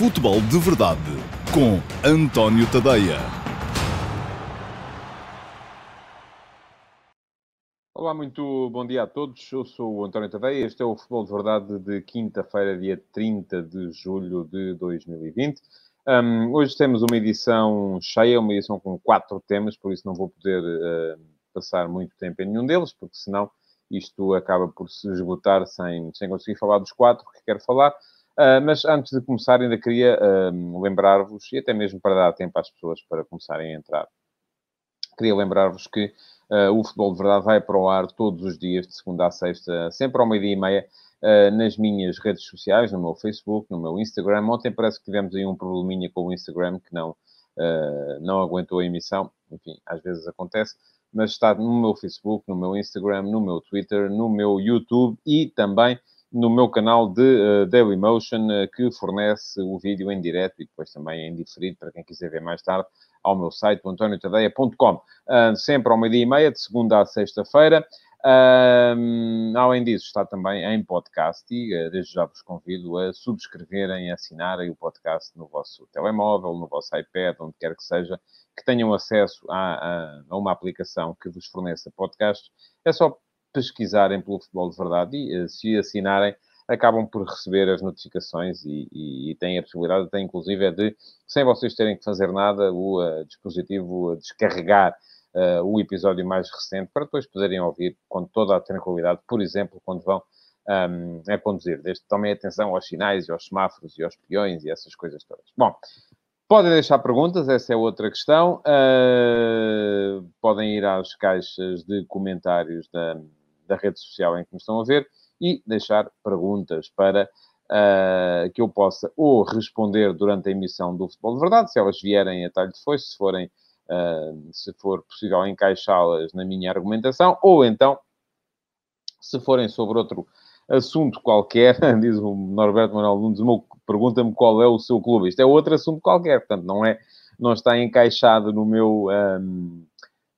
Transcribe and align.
Futebol 0.00 0.40
de 0.40 0.58
Verdade 0.58 0.98
com 1.52 1.76
António 2.02 2.64
Tadeia. 2.72 3.18
Olá, 7.94 8.14
muito 8.14 8.70
bom 8.70 8.86
dia 8.86 9.02
a 9.02 9.06
todos. 9.06 9.52
Eu 9.52 9.62
sou 9.66 9.96
o 9.96 10.04
António 10.06 10.30
Tadeia. 10.30 10.64
Este 10.64 10.80
é 10.80 10.86
o 10.86 10.96
Futebol 10.96 11.26
de 11.26 11.32
Verdade 11.32 11.78
de 11.80 12.00
quinta-feira, 12.00 12.78
dia 12.78 12.96
30 13.12 13.62
de 13.62 13.92
julho 13.92 14.48
de 14.50 14.72
2020. 14.72 15.60
Um, 16.08 16.54
hoje 16.54 16.74
temos 16.78 17.02
uma 17.02 17.18
edição 17.18 17.98
cheia, 18.00 18.40
uma 18.40 18.54
edição 18.54 18.80
com 18.80 18.98
quatro 18.98 19.38
temas, 19.46 19.76
por 19.76 19.92
isso 19.92 20.06
não 20.06 20.14
vou 20.14 20.30
poder 20.30 20.62
uh, 20.62 21.20
passar 21.52 21.86
muito 21.90 22.16
tempo 22.16 22.40
em 22.40 22.46
nenhum 22.46 22.64
deles, 22.64 22.94
porque 22.94 23.16
senão 23.16 23.50
isto 23.90 24.32
acaba 24.32 24.66
por 24.66 24.88
se 24.88 25.10
esgotar 25.12 25.66
sem, 25.66 26.10
sem 26.14 26.26
conseguir 26.26 26.58
falar 26.58 26.78
dos 26.78 26.90
quatro 26.90 27.26
que 27.30 27.44
quero 27.44 27.60
falar. 27.60 27.94
Uh, 28.40 28.58
mas 28.64 28.86
antes 28.86 29.12
de 29.12 29.20
começar, 29.20 29.60
ainda 29.60 29.76
queria 29.76 30.18
uh, 30.18 30.80
lembrar-vos, 30.80 31.52
e 31.52 31.58
até 31.58 31.74
mesmo 31.74 32.00
para 32.00 32.14
dar 32.14 32.32
tempo 32.32 32.58
às 32.58 32.70
pessoas 32.70 32.98
para 33.06 33.22
começarem 33.22 33.74
a 33.74 33.78
entrar, 33.78 34.08
queria 35.18 35.36
lembrar-vos 35.36 35.86
que 35.86 36.10
uh, 36.50 36.72
o 36.72 36.82
Futebol 36.82 37.12
de 37.12 37.18
Verdade 37.18 37.44
vai 37.44 37.60
para 37.60 37.76
o 37.76 37.86
ar 37.90 38.06
todos 38.06 38.42
os 38.42 38.58
dias, 38.58 38.86
de 38.86 38.94
segunda 38.94 39.26
a 39.26 39.30
sexta, 39.30 39.90
sempre 39.90 40.22
ao 40.22 40.26
meio-dia 40.26 40.52
e 40.52 40.56
meia, 40.56 40.86
nas 41.52 41.76
minhas 41.76 42.18
redes 42.18 42.42
sociais, 42.44 42.92
no 42.92 42.98
meu 42.98 43.14
Facebook, 43.14 43.66
no 43.70 43.78
meu 43.78 43.98
Instagram. 43.98 44.40
Ontem 44.46 44.72
parece 44.72 44.98
que 44.98 45.04
tivemos 45.04 45.34
aí 45.34 45.44
um 45.44 45.54
probleminha 45.54 46.10
com 46.10 46.28
o 46.28 46.32
Instagram 46.32 46.80
que 46.80 46.94
não, 46.94 47.14
não 48.22 48.40
aguentou 48.40 48.78
a 48.78 48.86
emissão, 48.86 49.30
enfim, 49.52 49.78
às 49.84 50.02
vezes 50.02 50.26
acontece 50.26 50.76
mas 51.12 51.32
está 51.32 51.54
no 51.54 51.80
meu 51.80 51.94
Facebook, 51.94 52.44
no 52.48 52.56
meu 52.56 52.76
Instagram, 52.76 53.22
no 53.22 53.40
meu 53.40 53.60
Twitter, 53.60 54.08
no 54.08 54.28
meu 54.28 54.60
YouTube 54.60 55.18
e 55.26 55.46
também 55.46 55.98
no 56.32 56.48
meu 56.48 56.68
canal 56.68 57.08
de 57.08 57.22
uh, 57.22 57.66
Dailymotion, 57.66 58.46
uh, 58.46 58.70
que 58.74 58.90
fornece 58.92 59.60
o 59.60 59.78
vídeo 59.78 60.10
em 60.10 60.20
direto 60.20 60.60
e 60.60 60.66
depois 60.66 60.92
também 60.92 61.26
em 61.26 61.34
diferido, 61.34 61.76
para 61.78 61.92
quem 61.92 62.04
quiser 62.04 62.30
ver 62.30 62.40
mais 62.40 62.62
tarde, 62.62 62.86
ao 63.22 63.36
meu 63.36 63.50
site, 63.50 63.82
antoniotadeia.com. 63.84 64.94
Uh, 64.94 65.56
sempre 65.56 65.92
ao 65.92 65.98
meio-dia 65.98 66.22
e 66.22 66.26
meia, 66.26 66.50
de 66.50 66.60
segunda 66.60 67.00
a 67.00 67.06
sexta-feira. 67.06 67.86
Uh, 68.24 69.56
além 69.56 69.82
disso, 69.82 70.04
está 70.04 70.26
também 70.26 70.62
em 70.62 70.84
podcast 70.84 71.42
e 71.50 71.74
uh, 71.74 71.90
desde 71.90 72.12
já 72.12 72.26
vos 72.26 72.42
convido 72.42 72.98
a 72.98 73.14
subscreverem, 73.14 74.10
a 74.10 74.14
assinarem 74.14 74.68
o 74.68 74.76
podcast 74.76 75.36
no 75.38 75.48
vosso 75.48 75.88
telemóvel, 75.90 76.52
no 76.54 76.68
vosso 76.68 76.94
iPad, 76.94 77.36
onde 77.40 77.54
quer 77.58 77.74
que 77.74 77.82
seja, 77.82 78.20
que 78.56 78.64
tenham 78.64 78.92
acesso 78.92 79.50
a, 79.50 79.56
a, 79.56 80.22
a 80.28 80.36
uma 80.36 80.52
aplicação 80.52 81.16
que 81.20 81.30
vos 81.30 81.46
forneça 81.46 81.90
podcasts. 81.96 82.50
É 82.84 82.92
só 82.92 83.16
pesquisarem 83.52 84.20
pelo 84.20 84.40
Futebol 84.40 84.70
de 84.70 84.76
Verdade 84.76 85.16
e, 85.16 85.34
eh, 85.34 85.48
se 85.48 85.76
assinarem, 85.76 86.34
acabam 86.68 87.06
por 87.06 87.24
receber 87.24 87.68
as 87.68 87.82
notificações 87.82 88.64
e, 88.64 88.88
e, 88.92 89.32
e 89.32 89.34
têm 89.36 89.58
a 89.58 89.62
possibilidade, 89.62 90.06
até 90.06 90.20
inclusive, 90.20 90.64
é 90.64 90.70
de, 90.70 90.96
sem 91.26 91.44
vocês 91.44 91.74
terem 91.74 91.96
que 91.96 92.04
fazer 92.04 92.32
nada, 92.32 92.72
o 92.72 93.02
uh, 93.02 93.24
dispositivo 93.24 94.14
descarregar 94.16 94.96
uh, 95.34 95.64
o 95.64 95.80
episódio 95.80 96.24
mais 96.24 96.48
recente 96.48 96.90
para 96.94 97.04
depois 97.04 97.26
poderem 97.26 97.60
ouvir 97.60 97.96
com 98.08 98.24
toda 98.24 98.56
a 98.56 98.60
tranquilidade, 98.60 99.20
por 99.26 99.42
exemplo, 99.42 99.82
quando 99.84 100.02
vão 100.02 100.22
um, 100.68 101.22
a 101.28 101.38
conduzir. 101.38 101.82
Desde 101.82 102.04
tomem 102.06 102.32
atenção 102.32 102.74
aos 102.74 102.86
sinais, 102.86 103.28
aos 103.28 103.46
semáforos 103.46 103.98
e 103.98 104.04
aos 104.04 104.14
peões 104.28 104.64
e 104.64 104.70
essas 104.70 104.94
coisas 104.94 105.24
todas. 105.24 105.46
Bom, 105.56 105.74
Podem 106.50 106.72
deixar 106.72 106.98
perguntas, 106.98 107.48
essa 107.48 107.72
é 107.72 107.76
outra 107.76 108.10
questão. 108.10 108.60
Uh, 108.66 110.28
podem 110.40 110.76
ir 110.76 110.84
às 110.84 111.14
caixas 111.14 111.84
de 111.84 112.04
comentários 112.06 112.88
da, 112.92 113.14
da 113.70 113.76
rede 113.76 113.98
social 113.98 114.36
em 114.36 114.44
que 114.44 114.52
me 114.52 114.58
estão 114.58 114.80
a 114.80 114.84
ver 114.84 115.06
e 115.40 115.62
deixar 115.66 116.10
perguntas 116.22 116.90
para 116.94 117.28
uh, 117.70 118.50
que 118.52 118.60
eu 118.60 118.68
possa 118.68 119.10
ou 119.16 119.42
responder 119.44 120.12
durante 120.12 120.48
a 120.48 120.52
emissão 120.52 120.94
do 120.94 121.08
Futebol 121.08 121.34
de 121.34 121.40
Verdade, 121.40 121.72
se 121.72 121.78
elas 121.78 122.00
vierem 122.00 122.44
a 122.44 122.50
talho 122.50 122.72
de 122.72 122.82
foice, 122.82 123.06
se 123.06 123.16
forem, 123.16 123.46
uh, 123.88 124.52
se 124.52 124.72
for 124.74 125.02
possível 125.04 125.46
encaixá-las 125.46 126.32
na 126.34 126.44
minha 126.44 126.70
argumentação, 126.70 127.38
ou 127.42 127.64
então, 127.64 127.98
se 129.20 129.38
forem 129.40 129.68
sobre 129.68 129.98
outro 129.98 130.26
assunto 130.68 131.20
qualquer, 131.22 131.78
diz 132.00 132.16
o 132.18 132.34
Norberto 132.34 132.94
Manuel 132.94 133.18
Nunes, 133.18 133.40
pergunta-me 133.86 134.34
qual 134.34 134.62
é 134.62 134.66
o 134.66 134.78
seu 134.78 135.00
clube. 135.00 135.28
Isto 135.28 135.40
é 135.40 135.44
outro 135.46 135.74
assunto 135.74 136.00
qualquer, 136.00 136.40
portanto, 136.40 136.64
não 136.64 136.84
é, 136.84 136.98
não 137.38 137.52
está 137.52 137.78
encaixado 137.78 138.52
no 138.52 138.64
meu, 138.64 139.06
um, 139.08 139.84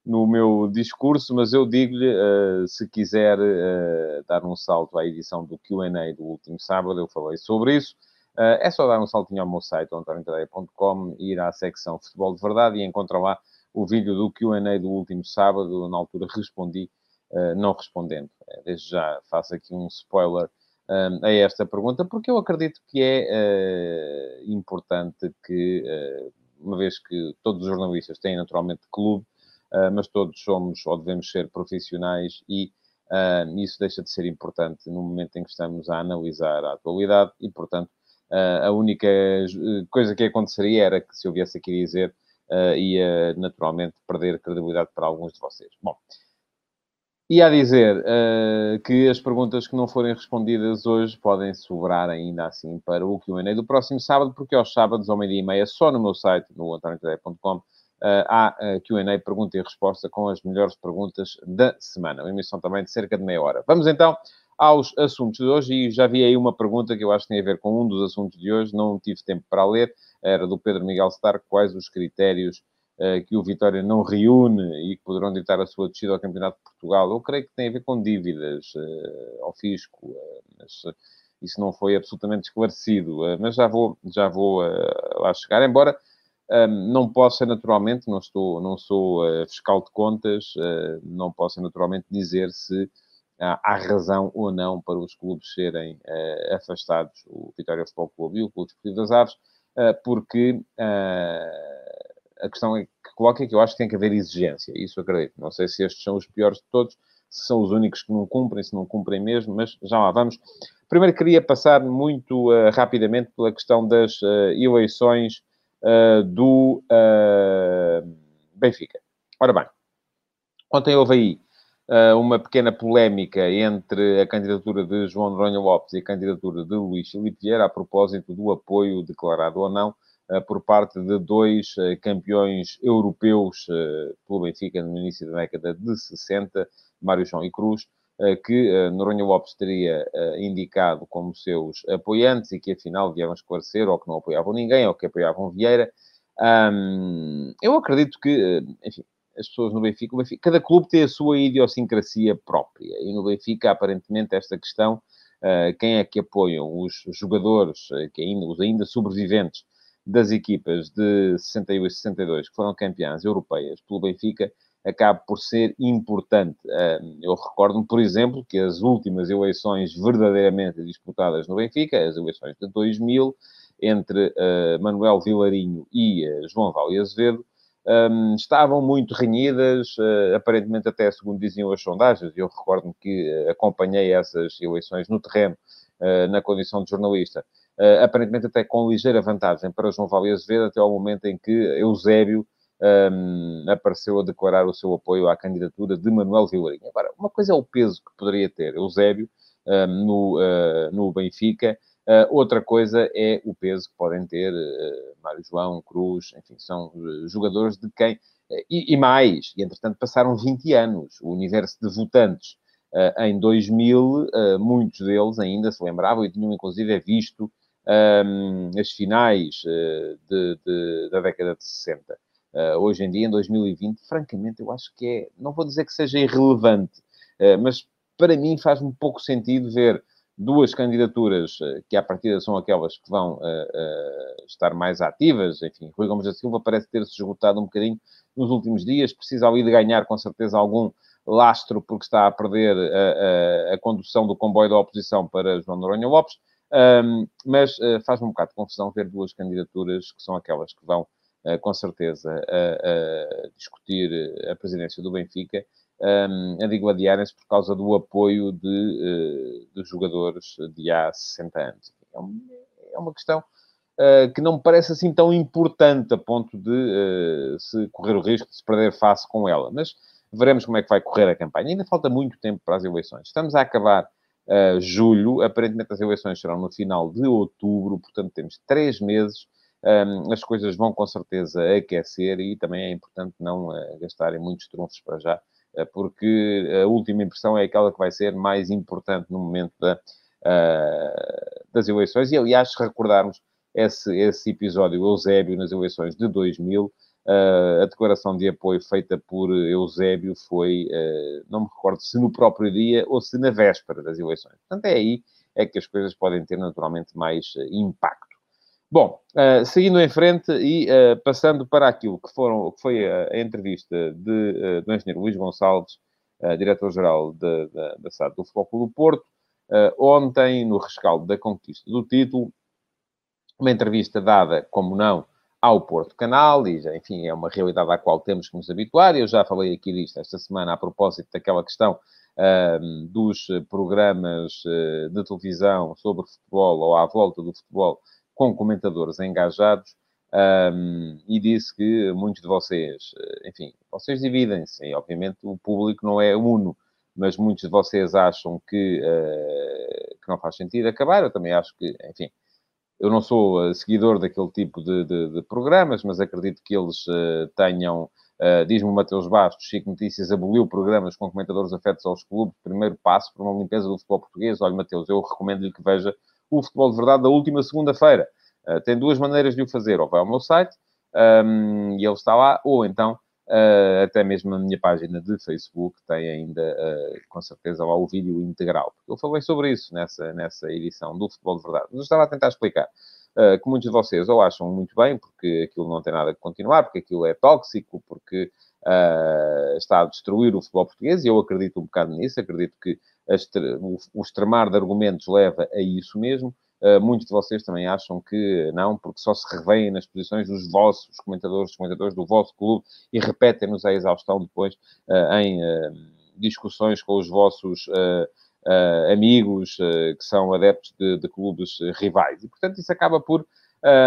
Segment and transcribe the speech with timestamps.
[0.04, 5.44] no meu discurso, mas eu digo-lhe, uh, se quiser uh, dar um salto à edição
[5.44, 7.94] do Q&A do último sábado, eu falei sobre isso,
[8.36, 12.42] uh, é só dar um saltinho ao meu site, antoniotadeia.com, ir à secção Futebol de
[12.42, 13.38] Verdade e encontrar lá
[13.72, 16.90] o vídeo do Q&A do último sábado, na altura respondi,
[17.56, 18.28] não respondendo.
[18.66, 20.50] Desde já faço aqui um spoiler
[21.22, 25.82] a esta pergunta, porque eu acredito que é importante que,
[26.60, 29.24] uma vez que todos os jornalistas têm naturalmente clube,
[29.92, 32.70] mas todos somos ou devemos ser profissionais e
[33.10, 37.32] uh, isso deixa de ser importante no momento em que estamos a analisar a atualidade
[37.40, 37.90] e, portanto,
[38.30, 39.08] uh, a única
[39.90, 42.14] coisa que aconteceria era que se eu viesse aqui dizer
[42.76, 45.70] ia naturalmente perder credibilidade para alguns de vocês.
[45.82, 45.96] Bom,
[47.32, 52.44] e a dizer uh, que as perguntas que não forem respondidas hoje podem sobrar ainda
[52.46, 55.90] assim para o Q&A do próximo sábado, porque aos sábados, ao meio-dia e meia, só
[55.90, 57.62] no meu site, no antoniotadeia.com, uh,
[58.28, 62.22] há uh, Q&A, pergunta e resposta, com as melhores perguntas da semana.
[62.22, 63.62] Uma emissão também de cerca de meia hora.
[63.66, 64.16] Vamos então
[64.58, 67.40] aos assuntos de hoje, e já vi aí uma pergunta que eu acho que tem
[67.40, 69.92] a ver com um dos assuntos de hoje, não tive tempo para ler,
[70.22, 72.62] era do Pedro Miguel Stark, quais os critérios
[72.98, 76.58] uh, que o Vitória não reúne e que poderão ditar a sua descida ao Campeonato
[76.58, 77.10] de Portugal.
[77.10, 78.72] Eu creio que tem a ver com dívidas
[79.40, 80.14] ao fisco,
[80.58, 80.82] mas
[81.40, 85.96] isso não foi absolutamente esclarecido, mas já vou, já vou lá chegar, embora
[86.66, 92.06] não possa naturalmente, não, estou, não sou uh, fiscal de contas, uh, não possa naturalmente
[92.10, 97.84] dizer se uh, há razão ou não para os clubes serem eh, afastados, o Vitória
[97.84, 99.34] Futebol Clube e o Clube Esportivo das Aves,
[100.04, 100.60] porque
[102.42, 105.00] a questão é que coloca é que eu acho que tem que haver exigência, isso
[105.00, 105.32] acredito.
[105.38, 106.94] Não sei se estes são os piores de todos,
[107.30, 110.38] se são os únicos que não cumprem, se não cumprem mesmo, mas já lá vamos.
[110.90, 114.20] Primeiro queria passar muito rapidamente pela questão das
[114.54, 115.42] eleições
[115.82, 118.16] uh, do uh,
[118.54, 118.98] Benfica.
[119.40, 119.66] Ora bem,
[120.72, 121.40] ontem houve aí
[121.88, 126.74] uh, uma pequena polémica entre a candidatura de João Noronha Lopes e a candidatura de
[126.74, 129.94] Luís Filipe Vieira a propósito do apoio declarado ou não
[130.46, 133.66] por parte de dois campeões europeus
[134.26, 136.66] pelo Benfica no início da década de 60,
[137.02, 137.86] Mário João e Cruz,
[138.44, 143.88] que eh, Noronha Lopes teria eh, indicado como seus apoiantes e que afinal vieram esclarecer
[143.88, 145.92] ou que não apoiavam ninguém ou que apoiavam Vieira.
[147.62, 149.04] eu acredito que, enfim,
[149.36, 153.70] as pessoas no Benfica, Benfica, cada clube tem a sua idiosincrasia própria e no Benfica,
[153.70, 155.02] aparentemente, esta questão
[155.80, 159.64] quem é que apoiam os jogadores, que ainda, os ainda sobreviventes
[160.06, 164.52] das equipas de 61 e 62 que foram campeãs europeias pelo Benfica,
[164.84, 166.58] acaba por ser importante.
[167.22, 172.68] Eu recordo-me, por exemplo, que as últimas eleições verdadeiramente disputadas no Benfica, as eleições de
[172.68, 173.34] 2000,
[173.82, 177.44] entre uh, Manuel Vilarinho e uh, João Val e Azevedo,
[178.36, 184.56] estavam muito renhidas, uh, aparentemente até segundo diziam as sondagens, eu recordo-me que acompanhei essas
[184.60, 185.58] eleições no terreno,
[186.30, 187.44] na condição de jornalista,
[188.02, 191.50] aparentemente até com ligeira vantagem para João Val e Azevedo, até ao momento em que
[191.50, 192.44] Eusébio
[192.82, 196.88] um, apareceu a declarar o seu apoio à candidatura de Manuel Vilarinho.
[196.88, 199.28] Agora, uma coisa é o peso que poderia ter Eusébio
[199.66, 205.42] um, no, no Benfica, Uh, outra coisa é o peso que podem ter uh, Mário
[205.48, 208.18] João, Cruz, enfim, são uh, jogadores de quem.
[208.68, 211.18] E, e, mais, e entretanto passaram 20 anos.
[211.22, 212.56] O universo de votantes
[213.16, 214.26] em 2000,
[214.60, 217.50] muitos deles ainda se lembravam e tinham inclusive visto
[217.88, 219.62] um, as finais
[220.28, 222.18] de, de, da década de 60.
[222.78, 225.28] Hoje em dia, em 2020, francamente, eu acho que é.
[225.38, 227.02] Não vou dizer que seja irrelevante,
[227.60, 230.02] mas para mim faz um pouco sentido ver
[230.36, 233.38] duas candidaturas eh, que, à partida, são aquelas que vão
[234.46, 235.62] estar mais ativas.
[235.62, 237.98] Enfim, Rui Gomes da Silva parece ter-se esgotado um bocadinho
[238.36, 240.90] nos últimos dias, precisa ali de ganhar, com certeza, algum
[241.26, 245.78] lastro, porque está a perder a, a, a condução do comboio da oposição para João
[245.78, 246.36] Noronha Lopes.
[246.72, 250.84] Um, mas uh, faz-me um bocado de confusão ver duas candidaturas que são aquelas que
[250.86, 251.06] vão,
[251.60, 254.10] com certeza, a, discutir
[254.48, 255.64] a presidência do Benfica
[256.02, 261.92] um, a digladiarem-se por causa do apoio de, uh, de jogadores de há 60 anos.
[262.14, 263.42] É, é uma questão
[264.34, 268.56] que não me parece assim tão importante a ponto de se correr o risco de
[268.56, 269.70] se perder face com ela.
[269.70, 269.94] Mas
[270.32, 271.68] veremos como é que vai correr a campanha.
[271.68, 273.28] Ainda falta muito tempo para as eleições.
[273.28, 274.08] Estamos a acabar
[274.80, 279.46] julho, aparentemente as eleições serão no final de outubro, portanto temos três meses.
[280.30, 283.68] As coisas vão com certeza aquecer e também é importante não
[284.00, 285.40] gastarem muitos trunfos para já
[285.76, 289.94] eh, porque a última impressão é aquela que vai ser mais importante no momento da,
[290.44, 292.32] uh, das eleições.
[292.32, 293.40] E, aliás, se recordarmos
[293.74, 296.92] esse, esse episódio Eusébio nas eleições de 2000, uh,
[297.26, 302.30] eh, a declaração de apoio feita por Eusébio foi, uh, não me recordo se no
[302.30, 304.56] próprio dia ou se na véspera das eleições.
[304.68, 305.22] Portanto, é aí
[305.54, 308.31] é que as coisas podem ter naturalmente mais impacto.
[308.92, 313.40] Bom, uh, seguindo em frente e uh, passando para aquilo que, foram, que foi a,
[313.40, 315.96] entrevista de, uh, do engenheiro Luís Gonçalves,
[316.58, 319.24] diretor-geral da, SAD do Futebol do Porto,
[319.96, 322.52] ontem, no rescaldo da conquista do título,
[323.56, 325.24] uma entrevista dada, como não,
[325.60, 329.14] ao Porto Canal, e já, enfim, é uma realidade à qual temos que nos habituar.
[329.14, 331.96] Eu já falei aqui disto esta semana a propósito daquela questão
[333.08, 338.00] dos programas de televisão sobre futebol ou à volta do futebol
[338.34, 339.94] com comentadores engajados
[340.34, 346.20] um, e disse que muitos de vocês, eh, enfim, vocês dividem-se, obviamente o público não
[346.20, 346.74] é uno,
[347.14, 351.22] mas muitos de vocês acham que, uh, que não faz sentido acabar.
[351.22, 352.30] Eu também acho que, enfim,
[352.98, 357.06] eu não sou uh, seguidor daquele tipo de, de, de, programas, mas acredito que eles
[357.08, 358.08] uh, tenham.
[358.40, 362.98] Uh, Diz-me o Mateus Bastos, Chico Notícias aboliu programas com comentadores afetos aos clubes, primeiro
[363.02, 364.60] passo para uma limpeza do futebol português.
[364.60, 366.14] Olha, Mateus, eu recomendo-lhe que veja
[366.58, 368.28] o Futebol de Verdade da última segunda-feira.
[368.68, 370.00] Uh, tem duas maneiras de o fazer.
[370.00, 370.76] Ou vai ao meu site
[371.44, 375.96] um, e ele está lá, ou então uh, até mesmo a minha página de Facebook
[376.06, 378.94] tem ainda, uh, com certeza, lá o vídeo integral.
[379.08, 381.86] Eu falei sobre isso nessa, nessa edição do Futebol de Verdade.
[381.90, 382.86] Mas estava a tentar explicar.
[383.34, 386.82] Que muitos de vocês ou acham muito bem, porque aquilo não tem nada que continuar,
[386.82, 388.52] porque aquilo é tóxico, porque
[389.78, 392.98] está a destruir o futebol português, e eu acredito um bocado nisso, acredito que
[394.14, 396.54] o, extremar de argumentos leva a isso mesmo.
[396.82, 400.68] Uh, muitos de vocês também acham que não, porque só se revêem nas posições dos
[400.68, 404.74] vossos comentadores, dos comentadores do vosso clube e repetem-nos a exaustão depois
[405.08, 405.92] uh, em uh,
[406.36, 407.88] discussões com os vossos
[409.10, 412.42] amigos que são adeptos de, de, clubes rivais.
[412.44, 413.44] E, portanto, isso acaba por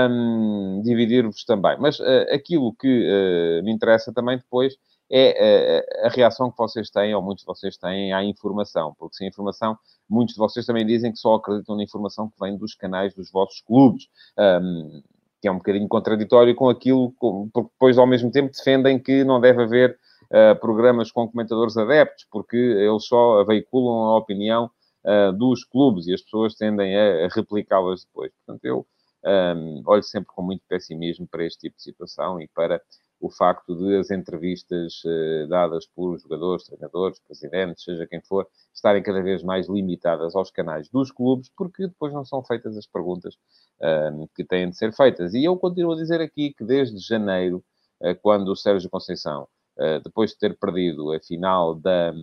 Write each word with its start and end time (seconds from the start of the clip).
um, 0.10 0.82
dividir-vos 0.82 1.44
também. 1.44 1.78
Mas 1.78 2.00
aquilo 2.32 2.74
que 2.74 3.62
me 3.64 3.72
interessa 3.72 4.14
também 4.14 4.38
depois 4.38 4.76
é 5.12 5.84
a, 6.04 6.08
a, 6.08 6.10
reação 6.10 6.52
que 6.52 6.58
vocês 6.58 6.90
têm, 6.90 7.14
ou 7.14 7.22
muitos 7.22 7.44
de 7.44 7.48
vocês 7.48 7.78
têm, 7.78 8.14
à 8.14 8.24
informação. 8.24 8.96
Porque 8.98 9.16
sem 9.18 9.28
informação, 9.28 9.78
muitos 10.10 10.36
de 10.36 10.40
vocês 10.40 10.66
também 10.66 10.86
dizem 10.86 11.12
que 11.12 11.20
só 11.20 11.36
acreditam 11.36 11.76
na 11.76 11.84
informação 11.84 12.30
que 12.30 12.40
vem 12.40 12.58
dos 12.58 12.74
canais 12.74 13.14
dos 13.14 13.32
vossos 13.32 13.62
clubes. 13.62 14.08
Um, 14.38 15.02
que 15.42 15.48
é 15.48 15.52
um 15.52 15.58
bocadinho 15.58 15.88
contraditório 15.88 16.56
com 16.56 16.70
aquilo, 16.70 17.14
porque 17.20 17.70
depois, 17.72 18.00
ao 18.00 18.08
mesmo 18.08 18.32
tempo, 18.32 18.52
defendem 18.52 18.98
que 18.98 19.24
não 19.24 19.40
deve 19.40 19.62
haver 19.62 20.00
uh, 20.32 20.60
programas 20.60 21.12
com 21.12 21.30
comentadores 21.30 21.78
adeptos, 21.78 22.26
porque 22.32 22.58
eles 22.58 23.06
só 23.06 23.44
veiculam 23.44 24.06
a 24.06 24.18
opinião 24.18 24.72
uh, 25.06 25.32
dos 25.34 25.64
clubes 25.64 26.08
e 26.08 26.14
as 26.16 26.22
pessoas 26.24 26.56
tendem 26.56 26.98
a, 26.98 27.26
a 27.26 27.28
replicá-las 27.28 28.06
depois. 28.06 28.32
Portanto, 28.44 28.66
eu 28.66 28.88
um, 29.26 29.82
olho 29.86 30.04
sempre 30.04 30.28
com 30.34 30.42
muito 30.42 30.64
pessimismo 30.68 31.28
para 31.28 31.46
este 31.46 31.62
tipo 31.62 31.78
de 31.78 31.84
situação 31.84 32.40
e 32.40 32.48
para 32.48 32.82
o 33.26 33.30
facto 33.32 33.76
de 33.76 33.98
as 33.98 34.12
entrevistas 34.12 35.02
uh, 35.04 35.48
dadas 35.48 35.88
por 35.88 36.16
jogadores, 36.20 36.66
treinadores, 36.66 37.18
presidentes, 37.18 37.84
seja 37.84 38.06
quem 38.06 38.22
for, 38.22 38.48
estarem 38.72 39.02
cada 39.02 39.20
vez 39.20 39.42
mais 39.42 39.68
limitadas 39.68 40.36
aos 40.36 40.52
canais 40.52 40.88
dos 40.90 41.10
clubes, 41.12 41.50
porque 41.58 41.88
depois 41.88 42.14
não 42.14 42.24
são 42.24 42.44
feitas 42.44 42.78
as 42.78 42.86
perguntas 42.86 43.34
uh, 43.82 44.30
que 44.36 44.44
têm 44.44 44.70
de 44.70 44.78
ser 44.78 44.94
feitas. 44.94 45.34
E 45.34 45.44
eu 45.44 45.58
continuo 45.58 45.94
a 45.94 45.96
dizer 45.96 46.22
aqui 46.22 46.54
que 46.54 46.64
desde 46.64 47.00
janeiro, 47.00 47.64
uh, 48.00 48.16
quando 48.22 48.50
o 48.50 48.56
Sérgio 48.56 48.90
Conceição, 48.90 49.48
depois 50.06 50.32
de 50.32 50.38
ter 50.38 50.58
perdido 50.58 51.12
a 51.12 51.20
final 51.20 51.76
da, 51.76 52.14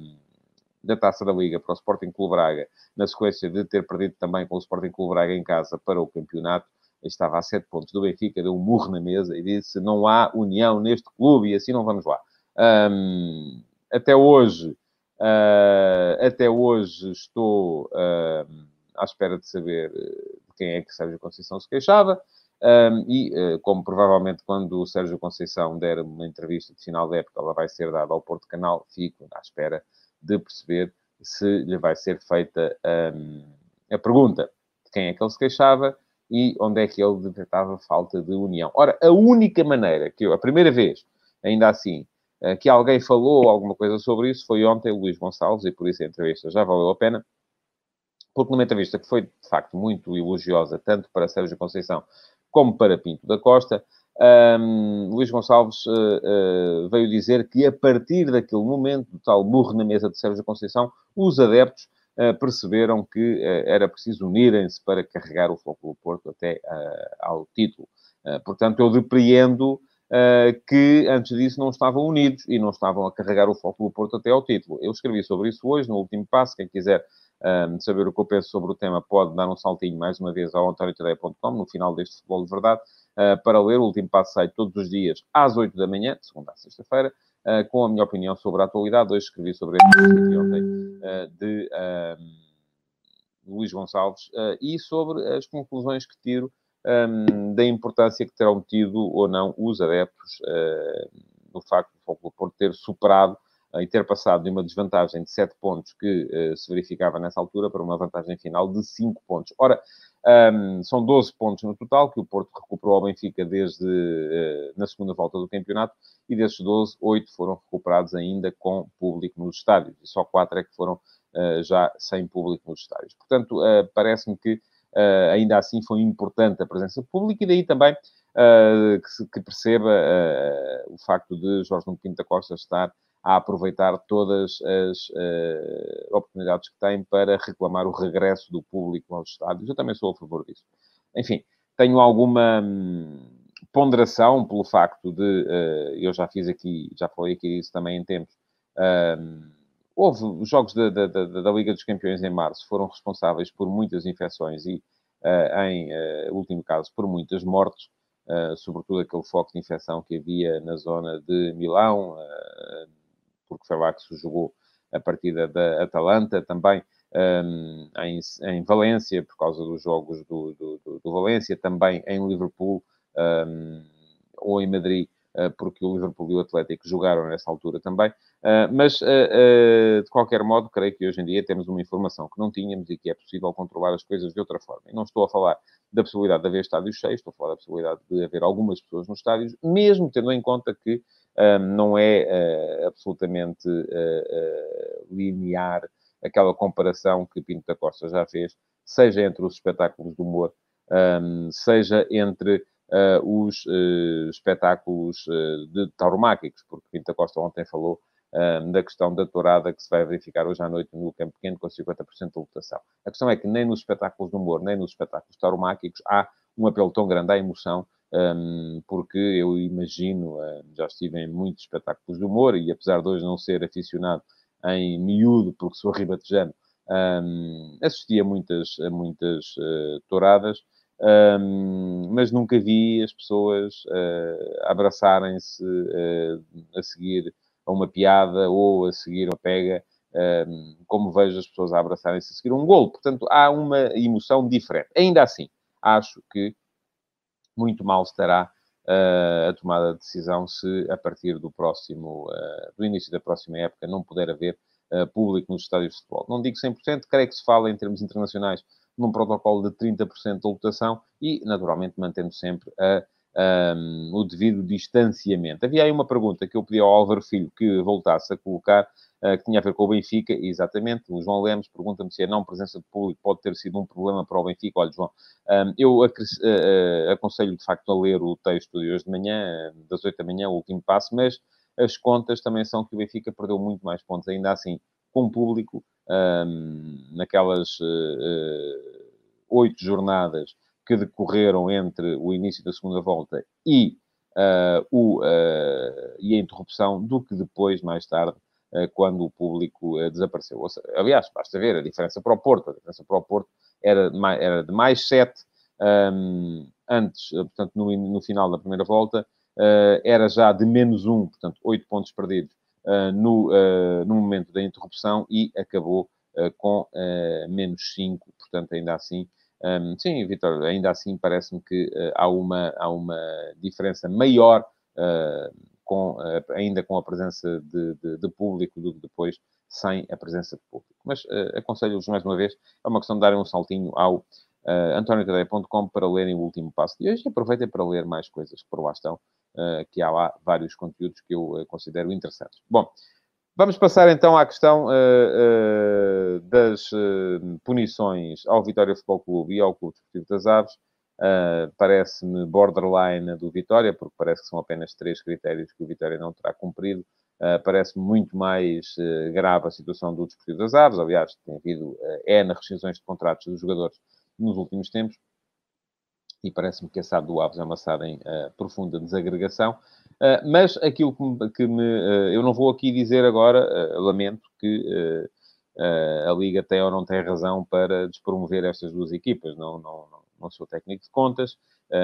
da 0.82 0.96
Taça 0.96 1.22
da 1.22 1.32
Liga 1.32 1.60
para 1.60 1.72
o 1.72 1.74
Sporting 1.74 2.10
Clube 2.10 2.30
Braga, 2.30 2.66
na 2.96 3.06
sequência 3.06 3.50
de 3.50 3.62
ter 3.66 3.86
perdido 3.86 4.14
também 4.18 4.46
com 4.46 4.54
o 4.54 4.58
Sporting 4.58 4.90
Clube 4.90 5.12
Braga 5.12 5.34
em 5.34 5.44
casa 5.44 5.78
para 5.84 6.00
o 6.00 6.06
campeonato, 6.06 6.66
estava 7.02 7.38
a 7.38 7.42
sete 7.42 7.66
pontos 7.68 7.92
do 7.92 8.02
Benfica, 8.02 8.42
deu 8.42 8.54
um 8.54 8.58
murro 8.58 8.90
na 8.90 9.00
mesa 9.00 9.36
e 9.36 9.42
disse: 9.42 9.80
não 9.80 10.06
há 10.06 10.30
união 10.34 10.80
neste 10.80 11.08
clube 11.16 11.50
e 11.50 11.54
assim 11.54 11.72
não 11.72 11.84
vamos 11.84 12.04
lá. 12.04 12.18
Um, 12.90 13.62
até 13.92 14.14
hoje, 14.14 14.70
uh, 15.20 16.26
até 16.26 16.48
hoje 16.48 17.10
estou 17.10 17.84
uh, 17.86 18.46
à 18.96 19.04
espera 19.04 19.38
de 19.38 19.46
saber 19.46 19.90
de 19.92 20.54
quem 20.56 20.74
é 20.74 20.82
que 20.82 20.94
Sérgio 20.94 21.18
Conceição 21.18 21.58
se 21.60 21.68
queixava. 21.68 22.20
Um, 22.64 23.04
e, 23.08 23.32
uh, 23.34 23.58
como 23.58 23.82
provavelmente 23.82 24.44
quando 24.46 24.80
o 24.80 24.86
Sérgio 24.86 25.18
Conceição 25.18 25.76
der 25.78 25.98
uma 25.98 26.26
entrevista 26.26 26.72
de 26.72 26.80
final 26.80 27.08
da 27.08 27.16
época, 27.16 27.40
ela 27.40 27.52
vai 27.52 27.68
ser 27.68 27.90
dada 27.90 28.12
ao 28.12 28.22
Porto 28.22 28.46
Canal, 28.46 28.86
fico 28.94 29.26
à 29.34 29.40
espera 29.40 29.82
de 30.22 30.38
perceber 30.38 30.94
se 31.20 31.58
lhe 31.64 31.76
vai 31.76 31.96
ser 31.96 32.20
feita 32.20 32.76
um, 33.14 33.44
a 33.90 33.98
pergunta 33.98 34.48
de 34.84 34.90
quem 34.92 35.08
é 35.08 35.12
que 35.12 35.22
ele 35.22 35.30
se 35.30 35.38
queixava 35.38 35.96
e 36.32 36.56
onde 36.58 36.82
é 36.82 36.88
que 36.88 37.02
ele 37.02 37.20
detectava 37.20 37.76
falta 37.76 38.22
de 38.22 38.32
união. 38.32 38.70
Ora, 38.74 38.98
a 39.02 39.10
única 39.10 39.62
maneira 39.62 40.10
que 40.10 40.24
eu, 40.24 40.32
a 40.32 40.38
primeira 40.38 40.70
vez, 40.72 41.04
ainda 41.44 41.68
assim, 41.68 42.06
eh, 42.40 42.56
que 42.56 42.70
alguém 42.70 42.98
falou 43.00 43.50
alguma 43.50 43.74
coisa 43.74 43.98
sobre 43.98 44.30
isso 44.30 44.46
foi 44.46 44.64
ontem 44.64 44.90
Luís 44.90 45.18
Gonçalves, 45.18 45.66
e 45.66 45.70
por 45.70 45.86
isso 45.86 46.02
a 46.02 46.06
entrevista 46.06 46.50
já 46.50 46.64
valeu 46.64 46.88
a 46.88 46.96
pena, 46.96 47.22
porque 48.34 48.50
numa 48.50 48.62
entrevista 48.62 48.98
que 48.98 49.06
foi, 49.06 49.22
de 49.22 49.48
facto, 49.50 49.76
muito 49.76 50.16
elogiosa, 50.16 50.80
tanto 50.82 51.06
para 51.12 51.28
Sérgio 51.28 51.56
Conceição 51.58 52.02
como 52.50 52.78
para 52.78 52.96
Pinto 52.96 53.26
da 53.26 53.38
Costa, 53.38 53.84
um, 54.58 55.10
Luís 55.10 55.30
Gonçalves 55.30 55.84
uh, 55.86 56.84
uh, 56.84 56.88
veio 56.88 57.08
dizer 57.10 57.48
que 57.48 57.66
a 57.66 57.72
partir 57.72 58.30
daquele 58.30 58.62
momento, 58.62 59.10
do 59.10 59.18
tal 59.18 59.44
burro 59.44 59.74
na 59.74 59.84
mesa 59.84 60.08
de 60.08 60.18
Sérgio 60.18 60.44
Conceição, 60.44 60.90
os 61.14 61.38
adeptos 61.38 61.88
perceberam 62.38 63.04
que 63.04 63.40
era 63.66 63.88
preciso 63.88 64.26
unirem-se 64.28 64.82
para 64.84 65.02
carregar 65.04 65.50
o 65.50 65.58
do 65.64 65.96
Porto 66.02 66.30
até 66.30 66.60
ao 67.20 67.46
título. 67.54 67.88
portanto, 68.44 68.80
eu 68.80 68.90
depreendo 68.90 69.80
que 70.68 71.06
antes 71.08 71.36
disso 71.36 71.58
não 71.58 71.70
estavam 71.70 72.06
unidos 72.06 72.44
e 72.46 72.58
não 72.58 72.70
estavam 72.70 73.06
a 73.06 73.12
carregar 73.12 73.48
o 73.48 73.54
do 73.54 73.90
Porto 73.90 74.16
até 74.16 74.30
ao 74.30 74.44
título. 74.44 74.78
Eu 74.82 74.90
escrevi 74.92 75.22
sobre 75.22 75.48
isso 75.48 75.66
hoje, 75.66 75.88
no 75.88 75.96
último 75.96 76.26
passo. 76.30 76.54
Quem 76.56 76.68
quiser 76.68 77.04
saber 77.80 78.06
o 78.06 78.12
que 78.12 78.20
eu 78.20 78.24
penso 78.24 78.50
sobre 78.50 78.70
o 78.70 78.74
tema 78.74 79.02
pode 79.02 79.34
dar 79.34 79.48
um 79.48 79.56
saltinho 79.56 79.98
mais 79.98 80.20
uma 80.20 80.32
vez 80.32 80.54
ao 80.54 80.68
antoniotadeia.com 80.68 81.50
no 81.52 81.66
final 81.66 81.94
deste 81.94 82.16
Futebol 82.16 82.44
de 82.44 82.50
Verdade 82.50 82.80
para 83.42 83.60
ler. 83.62 83.78
O 83.78 83.84
último 83.84 84.08
passo 84.08 84.34
sai 84.34 84.48
todos 84.48 84.76
os 84.76 84.90
dias 84.90 85.22
às 85.32 85.56
8 85.56 85.76
da 85.76 85.86
manhã, 85.86 86.16
segunda 86.20 86.52
a 86.52 86.56
sexta-feira, 86.56 87.12
uh, 87.46 87.68
com 87.70 87.84
a 87.84 87.88
minha 87.88 88.04
opinião 88.04 88.36
sobre 88.36 88.62
a 88.62 88.64
atualidade. 88.64 89.12
Hoje 89.12 89.26
escrevi 89.26 89.54
sobre 89.54 89.78
este 89.78 90.36
ontem 90.36 90.62
uh, 90.62 91.28
de 91.38 91.68
Luís 93.46 93.72
Gonçalves 93.72 94.30
e 94.60 94.78
sobre 94.78 95.26
as 95.36 95.46
conclusões 95.46 96.06
que 96.06 96.16
tiro 96.22 96.52
um, 96.86 97.54
da 97.54 97.64
importância 97.64 98.24
que 98.24 98.32
terão 98.32 98.62
tido 98.62 98.98
ou 98.98 99.26
não 99.26 99.52
os 99.58 99.80
adeptos 99.80 100.40
no 101.52 101.60
facto 101.60 101.92
do 101.92 101.98
Foco 102.04 102.22
do 102.22 102.30
Porto 102.30 102.54
ter 102.56 102.72
superado 102.72 103.36
e 103.80 103.86
ter 103.86 104.06
passado 104.06 104.44
de 104.44 104.50
uma 104.50 104.62
desvantagem 104.62 105.22
de 105.22 105.30
7 105.30 105.54
pontos 105.60 105.94
que 105.94 106.24
uh, 106.24 106.56
se 106.56 106.68
verificava 106.68 107.18
nessa 107.18 107.40
altura 107.40 107.70
para 107.70 107.82
uma 107.82 107.96
vantagem 107.96 108.36
final 108.36 108.70
de 108.70 108.84
5 108.84 109.22
pontos. 109.26 109.54
Ora, 109.58 109.80
um, 110.24 110.84
são 110.84 111.04
12 111.04 111.32
pontos 111.34 111.64
no 111.64 111.74
total 111.74 112.10
que 112.10 112.20
o 112.20 112.24
Porto 112.24 112.50
recuperou 112.54 112.96
ao 112.96 113.02
Benfica 113.02 113.44
desde 113.44 113.84
uh, 113.84 114.72
na 114.76 114.86
segunda 114.86 115.12
volta 115.14 115.36
do 115.36 115.48
campeonato 115.48 115.94
e 116.28 116.36
desses 116.36 116.60
12, 116.60 116.96
8 117.00 117.34
foram 117.34 117.54
recuperados 117.54 118.14
ainda 118.14 118.54
com 118.56 118.88
público 119.00 119.42
nos 119.42 119.56
estádios 119.56 119.96
e 120.00 120.06
só 120.06 120.24
4 120.24 120.60
é 120.60 120.64
que 120.64 120.74
foram 120.76 120.94
uh, 120.94 121.62
já 121.64 121.92
sem 121.98 122.26
público 122.26 122.70
nos 122.70 122.80
estádios. 122.80 123.14
Portanto, 123.14 123.60
uh, 123.60 123.88
parece-me 123.94 124.36
que 124.36 124.60
ainda 125.32 125.56
assim 125.56 125.80
foi 125.82 126.02
importante 126.02 126.62
a 126.62 126.66
presença 126.66 127.02
pública 127.10 127.44
e 127.44 127.46
daí 127.46 127.64
também 127.64 127.94
que, 127.94 129.08
se, 129.08 129.26
que, 129.26 129.40
perceba 129.40 129.88
o 130.88 130.98
facto 130.98 131.34
de 131.34 131.64
Jorge 131.64 131.86
Nuno 131.86 131.98
Pinto 131.98 132.16
da 132.16 132.24
Costa 132.24 132.54
estar 132.54 132.92
a 133.22 133.36
aproveitar 133.36 133.96
todas 134.08 134.60
as 134.62 135.08
uh, 135.10 136.16
oportunidades 136.16 136.68
que 136.68 136.78
tem 136.80 137.04
para 137.04 137.36
reclamar 137.36 137.86
o 137.86 137.92
regresso 137.92 138.50
do 138.50 138.62
público 138.62 139.14
aos 139.14 139.30
estádios. 139.30 139.68
Eu 139.68 139.76
também 139.76 139.94
sou 139.94 140.10
a 140.10 140.16
favor 140.16 140.44
disso. 140.44 140.64
Enfim, 141.16 141.44
tenho 141.76 142.00
alguma 142.00 142.60
hum, 142.60 143.20
ponderação 143.72 144.44
pelo 144.44 144.64
facto 144.64 145.12
de, 145.12 145.42
uh, 145.42 145.94
eu 145.94 146.12
já 146.12 146.26
fiz 146.26 146.48
aqui, 146.48 146.90
já 146.98 147.08
falei 147.08 147.34
aqui 147.34 147.60
isso 147.60 147.70
também 147.70 147.96
em 147.98 148.04
tempos, 148.04 148.34
uh, 148.76 149.52
houve 149.94 150.24
os 150.24 150.48
jogos 150.48 150.74
da, 150.74 150.90
da, 150.90 151.06
da, 151.06 151.24
da, 151.24 151.52
Liga 151.52 151.72
dos 151.72 151.84
Campeões 151.84 152.24
em 152.24 152.30
março, 152.30 152.66
foram 152.66 152.86
responsáveis 152.86 153.52
por 153.52 153.68
muitas 153.70 154.04
infecções 154.04 154.66
e, 154.66 154.82
em 155.68 155.90
último 156.32 156.64
caso, 156.64 156.90
por 156.96 157.06
muitas 157.06 157.44
mortes, 157.44 157.88
sobretudo 158.56 159.00
aquele 159.00 159.22
foco 159.22 159.52
de 159.52 159.60
infecção 159.60 160.02
que 160.02 160.16
havia 160.16 160.60
na 160.62 160.76
zona 160.76 161.20
de 161.20 161.52
Milão, 161.52 162.16
porque 163.52 163.66
foi 163.66 163.76
lá 163.76 163.92
que 163.92 164.02
se 164.02 164.16
jogou 164.16 164.52
a 164.92 165.00
partida 165.00 165.48
da 165.48 165.82
Atalanta, 165.82 166.42
também 166.42 166.82
um, 167.14 167.88
em, 167.98 168.20
em, 168.42 168.64
Valência, 168.64 169.22
por 169.22 169.36
causa 169.36 169.64
dos 169.64 169.82
jogos 169.82 170.24
do, 170.24 170.54
do, 170.58 170.80
do, 170.84 171.00
do 171.02 171.12
Valência, 171.12 171.56
também 171.56 172.02
em 172.06 172.26
Liverpool 172.26 172.82
um, 173.16 173.84
ou 174.38 174.60
em 174.60 174.66
Madrid, 174.66 175.08
uh, 175.36 175.50
porque 175.56 175.84
o 175.84 175.94
Liverpool 175.94 176.30
e 176.30 176.34
o 176.34 176.40
Atlético 176.40 176.88
jogaram 176.88 177.28
nessa 177.28 177.50
altura 177.50 177.80
também. 177.80 178.10
Uh, 178.42 178.72
mas, 178.72 179.00
uh, 179.00 180.02
de 180.02 180.10
qualquer 180.10 180.42
modo, 180.42 180.68
creio 180.68 180.96
que 180.96 181.06
hoje 181.06 181.20
em 181.20 181.24
dia 181.24 181.44
temos 181.44 181.68
uma 181.68 181.80
informação 181.80 182.28
que 182.28 182.38
não 182.38 182.50
tínhamos 182.50 182.88
e 182.90 182.96
que 182.96 183.10
é 183.10 183.14
possível 183.14 183.52
controlar 183.52 183.94
as 183.94 184.02
coisas 184.02 184.32
de 184.32 184.40
outra 184.40 184.58
forma. 184.58 184.82
E 184.88 184.94
não 184.94 185.02
estou 185.02 185.24
a 185.24 185.28
falar 185.28 185.56
da 185.92 186.02
possibilidade 186.02 186.42
de 186.42 186.48
haver 186.48 186.60
estádios 186.62 186.96
cheios, 186.96 187.20
estou 187.20 187.32
a 187.32 187.34
falar 187.34 187.50
da 187.50 187.56
possibilidade 187.56 188.00
de 188.10 188.24
haver 188.24 188.42
algumas 188.42 188.80
pessoas 188.80 189.06
nos 189.06 189.18
estádios, 189.18 189.54
mesmo 189.62 190.10
tendo 190.10 190.32
em 190.32 190.40
conta 190.40 190.74
que 190.74 191.02
não 191.60 191.96
é 191.96 192.26
uh, 192.82 192.86
absolutamente 192.86 193.68
uh, 193.68 195.06
linear 195.10 195.82
aquela 196.22 196.54
comparação 196.54 197.26
que 197.26 197.42
Pinto 197.42 197.64
da 197.66 197.74
Costa 197.74 198.08
já 198.08 198.26
fez, 198.26 198.56
seja 198.84 199.22
entre 199.22 199.44
os 199.44 199.54
espetáculos 199.54 200.14
de 200.14 200.22
humor, 200.22 200.52
um, 200.90 201.50
seja 201.50 202.06
entre 202.10 202.64
os 203.24 203.64
espetáculos 204.28 205.24
de 205.72 205.90
tauromáquicos, 205.96 206.62
porque 206.68 206.86
Pinto 206.92 207.04
da 207.06 207.14
Costa 207.14 207.40
ontem 207.40 207.64
falou 207.64 207.98
da 208.70 208.82
questão 208.82 209.14
da 209.14 209.26
tourada 209.26 209.72
que 209.72 209.82
se 209.82 209.88
vai 209.88 210.04
verificar 210.04 210.46
hoje 210.46 210.62
à 210.62 210.68
noite 210.68 210.90
no 210.92 211.12
Campo 211.14 211.32
Pequeno 211.32 211.58
com 211.58 211.68
50% 211.68 212.04
de 212.32 212.38
lotação. 212.38 212.80
A 213.06 213.10
questão 213.10 213.30
é 213.30 213.36
que 213.36 213.48
nem 213.48 213.64
nos 213.64 213.80
espetáculos 213.80 214.30
de 214.30 214.36
humor, 214.36 214.62
nem 214.62 214.76
nos 214.76 214.90
espetáculos 214.90 215.36
tauromáquicos 215.38 216.02
há 216.06 216.28
um 216.56 216.66
apelo 216.66 216.90
tão 216.90 217.08
grande 217.08 217.32
à 217.32 217.38
emoção 217.38 217.86
um, 218.12 218.82
porque 218.86 219.18
eu 219.18 219.58
imagino, 219.58 220.36
já 220.76 220.86
estive 220.86 221.18
em 221.18 221.28
muitos 221.28 221.64
espetáculos 221.64 222.18
de 222.18 222.24
humor 222.24 222.56
e 222.56 222.70
apesar 222.70 223.00
de 223.00 223.08
hoje 223.08 223.24
não 223.24 223.38
ser 223.38 223.64
aficionado 223.64 224.22
em 224.64 224.98
miúdo, 225.00 225.54
porque 225.58 225.76
sou 225.76 225.90
ribatejano, 225.90 226.54
um, 226.88 227.78
assisti 227.82 228.20
a 228.20 228.24
muitas, 228.24 228.78
a 228.80 228.90
muitas 228.90 229.56
uh, 229.56 230.00
touradas, 230.08 230.58
mas 232.10 232.30
nunca 232.30 232.60
vi 232.60 233.02
as 233.02 233.12
pessoas 233.12 233.84
uh, 233.86 234.70
abraçarem-se 234.70 235.64
uh, 235.64 236.44
a 236.76 236.82
seguir 236.82 237.34
a 237.66 237.72
uma 237.72 237.88
piada 237.88 238.48
ou 238.48 238.86
a 238.86 238.92
seguir 238.92 239.28
uma 239.28 239.38
pega, 239.40 239.82
como 240.86 241.10
vejo 241.10 241.38
as 241.38 241.46
pessoas 241.46 241.72
a 241.72 241.78
abraçarem-se 241.80 242.32
a 242.32 242.36
seguir 242.36 242.52
um 242.52 242.66
golo. 242.66 242.90
Portanto, 242.90 243.26
há 243.30 243.50
uma 243.50 243.86
emoção 243.96 244.46
diferente. 244.46 244.88
Ainda 244.96 245.22
assim, 245.22 245.48
acho 245.80 246.22
que 246.30 246.54
muito 247.56 247.84
mal 247.84 248.02
estará 248.02 248.50
uh, 248.88 249.50
a 249.50 249.54
tomada 249.54 249.92
de 249.92 249.98
decisão 249.98 250.46
se 250.46 250.86
a 250.90 250.96
partir 250.96 251.38
do 251.38 251.50
próximo, 251.50 252.28
uh, 252.28 252.72
do 252.76 252.84
início 252.84 253.10
da 253.10 253.20
próxima 253.20 253.58
época 253.58 253.86
não 253.86 254.02
puder 254.02 254.30
haver 254.30 254.58
uh, 254.92 255.06
público 255.08 255.52
nos 255.52 255.62
estádios 255.62 255.94
de 255.94 256.00
futebol. 256.00 256.26
Não 256.28 256.42
digo 256.42 256.56
100%, 256.56 257.02
creio 257.08 257.28
que 257.28 257.34
se 257.34 257.44
fala 257.44 257.70
em 257.70 257.76
termos 257.76 258.02
internacionais 258.02 258.64
num 258.96 259.10
protocolo 259.10 259.70
de 259.70 259.76
30% 259.76 260.40
de 260.40 260.48
lotação 260.48 261.00
e, 261.20 261.40
naturalmente, 261.44 261.94
mantendo 261.98 262.32
sempre 262.32 262.70
a 262.78 263.02
um, 263.36 264.10
o 264.14 264.24
devido 264.24 264.62
distanciamento. 264.62 265.64
Havia 265.64 265.84
aí 265.84 265.90
uma 265.90 266.06
pergunta 266.06 266.46
que 266.46 266.56
eu 266.56 266.62
pedi 266.62 266.80
ao 266.80 266.88
Álvaro 266.88 267.22
Filho 267.22 267.50
que 267.56 267.80
voltasse 267.82 268.32
a 268.32 268.36
colocar, 268.36 268.86
uh, 269.22 269.36
que 269.38 269.44
tinha 269.44 269.58
a 269.58 269.62
ver 269.62 269.74
com 269.74 269.84
o 269.84 269.88
Benfica, 269.88 270.32
exatamente, 270.32 271.04
o 271.08 271.20
João 271.22 271.42
Lemos 271.42 271.68
pergunta-me 271.68 272.12
se 272.12 272.22
a 272.22 272.26
não 272.26 272.44
presença 272.44 272.78
de 272.78 272.84
público 272.90 273.20
pode 273.22 273.40
ter 273.40 273.54
sido 273.54 273.78
um 273.78 273.86
problema 273.86 274.24
para 274.24 274.38
o 274.38 274.44
Benfica. 274.44 274.80
Olha, 274.80 274.92
João, 274.92 275.10
um, 275.48 275.74
eu 275.78 275.98
uh, 275.98 277.10
aconselho 277.10 277.56
de 277.56 277.64
facto 277.64 277.90
a 277.90 278.00
ler 278.00 278.22
o 278.22 278.36
texto 278.36 278.78
de 278.78 278.92
hoje 278.92 279.04
de 279.04 279.10
manhã, 279.10 279.72
das 279.88 280.04
8 280.04 280.16
da 280.16 280.24
manhã, 280.24 280.48
o 280.48 280.54
último 280.54 280.82
passo, 280.82 281.14
mas 281.14 281.38
as 281.78 281.96
contas 281.96 282.42
também 282.42 282.64
são 282.64 282.84
que 282.84 282.94
o 282.94 282.98
Benfica 282.98 283.32
perdeu 283.32 283.58
muito 283.58 283.82
mais 283.82 284.02
pontos, 284.02 284.28
ainda 284.28 284.52
assim, 284.52 284.78
com 285.10 285.30
público, 285.30 285.82
um, 286.08 286.98
naquelas 287.12 287.78
oito 289.48 289.84
jornadas 289.84 290.54
que 290.92 290.96
decorreram 291.06 291.70
entre 291.70 292.16
o 292.16 292.34
início 292.34 292.62
da 292.62 292.72
segunda 292.72 293.00
volta 293.00 293.42
e, 293.66 293.96
uh, 294.36 294.86
o, 294.90 295.20
uh, 295.20 296.16
e 296.18 296.34
a 296.34 296.38
interrupção 296.38 297.02
do 297.02 297.22
que 297.22 297.34
depois, 297.34 297.80
mais 297.80 298.06
tarde, 298.06 298.36
uh, 298.74 298.88
quando 298.92 299.24
o 299.24 299.30
público 299.30 299.96
desapareceu. 300.10 300.68
Seja, 300.68 300.86
aliás, 300.94 301.30
basta 301.34 301.58
ver 301.58 301.76
a 301.76 301.82
diferença 301.82 302.20
para 302.20 302.34
o 302.34 302.38
Porto. 302.38 302.70
A 302.70 302.74
diferença 302.74 303.02
para 303.08 303.16
o 303.16 303.22
Porto 303.22 303.48
era 303.82 304.10
de 304.10 304.18
mais, 304.18 304.40
era 304.40 304.62
de 304.62 304.72
mais 304.72 305.08
7 305.08 305.32
um, 305.80 306.68
antes, 306.88 307.30
portanto, 307.30 307.72
no, 307.74 307.96
no, 308.12 308.20
final 308.20 308.50
da 308.50 308.58
primeira 308.58 308.84
volta, 308.84 309.26
era 310.04 310.28
já 310.28 310.52
de 310.52 310.64
menos 310.64 311.06
1, 311.06 311.28
portanto, 311.28 311.58
8 311.64 311.86
pontos 311.88 312.12
perdidos 312.12 312.54
no, 313.14 313.50
no 314.04 314.14
momento 314.14 314.52
da 314.52 314.62
interrupção 314.62 315.26
e 315.28 315.50
acabou 315.56 316.08
com 316.58 316.86
menos 317.48 317.94
5, 317.94 318.32
portanto, 318.38 318.74
ainda 318.74 318.94
assim 318.94 319.26
um, 319.64 319.96
sim, 319.98 320.26
Vitor, 320.26 320.62
ainda 320.64 320.90
assim 320.90 321.16
parece-me 321.16 321.62
que 321.62 321.86
uh, 321.86 322.12
há, 322.16 322.28
uma, 322.28 322.74
há 322.76 322.90
uma 322.90 323.18
diferença 323.58 324.08
maior, 324.08 324.64
uh, 324.96 325.56
com, 325.84 326.12
uh, 326.12 326.52
ainda 326.52 326.82
com 326.82 326.96
a 326.96 327.02
presença 327.02 327.60
de, 327.60 327.94
de, 327.94 328.18
de, 328.18 328.28
público, 328.30 328.80
do 328.80 328.92
que 328.94 329.00
depois 329.00 329.38
sem 329.68 330.06
a 330.10 330.16
presença 330.16 330.56
de 330.56 330.62
público. 330.70 330.94
Mas 331.04 331.22
aconselho-vos 331.54 332.06
mais 332.08 332.24
uma 332.24 332.36
vez, 332.36 332.54
é 332.84 332.88
uma 332.88 333.00
questão 333.00 333.16
de 333.16 333.20
darem 333.20 333.38
um 333.38 333.44
saltinho 333.44 333.90
ao 333.96 334.16
uh, 334.16 334.96
antoniotadeia.com 334.96 335.88
para 335.88 336.10
lerem 336.10 336.34
o 336.34 336.40
último 336.40 336.72
passo 336.72 336.96
de 337.00 337.10
hoje 337.10 337.22
e 337.24 337.28
aproveitem 337.28 337.68
para 337.68 337.84
ler 337.84 338.04
mais 338.04 338.28
coisas 338.28 338.62
que 338.62 338.68
por 338.68 338.82
lá 338.82 338.92
estão, 338.92 339.18
que 339.90 340.00
há 340.00 340.10
lá 340.10 340.34
vários 340.44 340.74
conteúdos 340.74 341.20
que 341.20 341.34
eu 341.34 341.64
considero 341.68 342.10
interessantes. 342.10 342.58
Bom, 342.70 342.88
Vamos 343.54 343.76
passar 343.76 344.08
então 344.08 344.34
à 344.34 344.46
questão 344.46 344.86
uh, 344.86 344.88
uh, 344.88 346.40
das 346.48 346.90
uh, 346.90 347.60
punições 347.62 348.46
ao 348.46 348.64
Vitória 348.64 348.94
Futebol 348.96 349.20
Clube 349.20 349.56
e 349.56 349.60
ao 349.60 349.74
Clube 349.74 349.94
Desportivo 349.94 350.26
das 350.30 350.46
Aves. 350.46 350.72
Parece-me 351.76 352.46
borderline 352.46 353.36
do 353.36 353.50
Vitória, 353.50 353.92
porque 353.92 354.14
parece 354.16 354.42
que 354.42 354.48
são 354.48 354.58
apenas 354.58 354.94
três 354.94 355.22
critérios 355.22 355.70
que 355.72 355.84
o 355.84 355.86
Vitória 355.86 356.18
não 356.18 356.32
terá 356.32 356.52
cumprido. 356.52 357.04
Parece-me 357.62 358.04
muito 358.04 358.36
mais 358.36 358.96
grave 359.32 359.68
a 359.68 359.70
situação 359.70 360.12
do 360.12 360.26
Desportivo 360.26 360.58
das 360.58 360.74
Aves. 360.74 360.98
Aliás, 360.98 361.36
tem 361.46 361.54
havido 361.54 361.96
nas 362.44 362.56
rescisões 362.56 362.96
de 362.96 363.04
contratos 363.04 363.46
dos 363.46 363.60
jogadores 363.60 363.96
nos 364.36 364.56
últimos 364.56 364.90
tempos. 364.90 365.16
E 366.42 366.50
parece-me 366.50 366.90
que 366.90 366.98
a 366.98 367.04
SAD 367.04 367.26
do 367.26 367.40
Aves 367.40 367.58
é 367.58 367.62
uma 367.62 367.76
SAD 367.76 368.04
em 368.04 368.20
profunda 368.56 368.98
desagregação. 368.98 369.78
Ah, 370.20 370.42
mas 370.44 370.76
aquilo 370.78 371.14
que 371.14 371.22
me, 371.22 371.50
que 371.50 371.66
me 371.66 371.82
uh, 371.82 372.32
eu 372.32 372.42
não 372.42 372.52
vou 372.52 372.70
aqui 372.70 372.92
dizer 372.92 373.24
agora, 373.24 373.96
uh, 373.96 374.00
lamento 374.00 374.42
que 374.58 375.28
a 376.28 376.32
Liga 376.34 376.62
tem 376.62 376.82
ou 376.82 376.90
não 376.90 377.04
tem 377.04 377.22
razão 377.22 377.64
para 377.64 378.06
despromover 378.08 378.64
estas 378.64 378.92
duas 378.92 379.10
equipas. 379.10 379.56
Não, 379.56 379.78
não, 379.78 380.06
não, 380.10 380.20
não 380.40 380.50
sou 380.50 380.66
técnico 380.66 381.04
de 381.04 381.10
contas, 381.10 381.56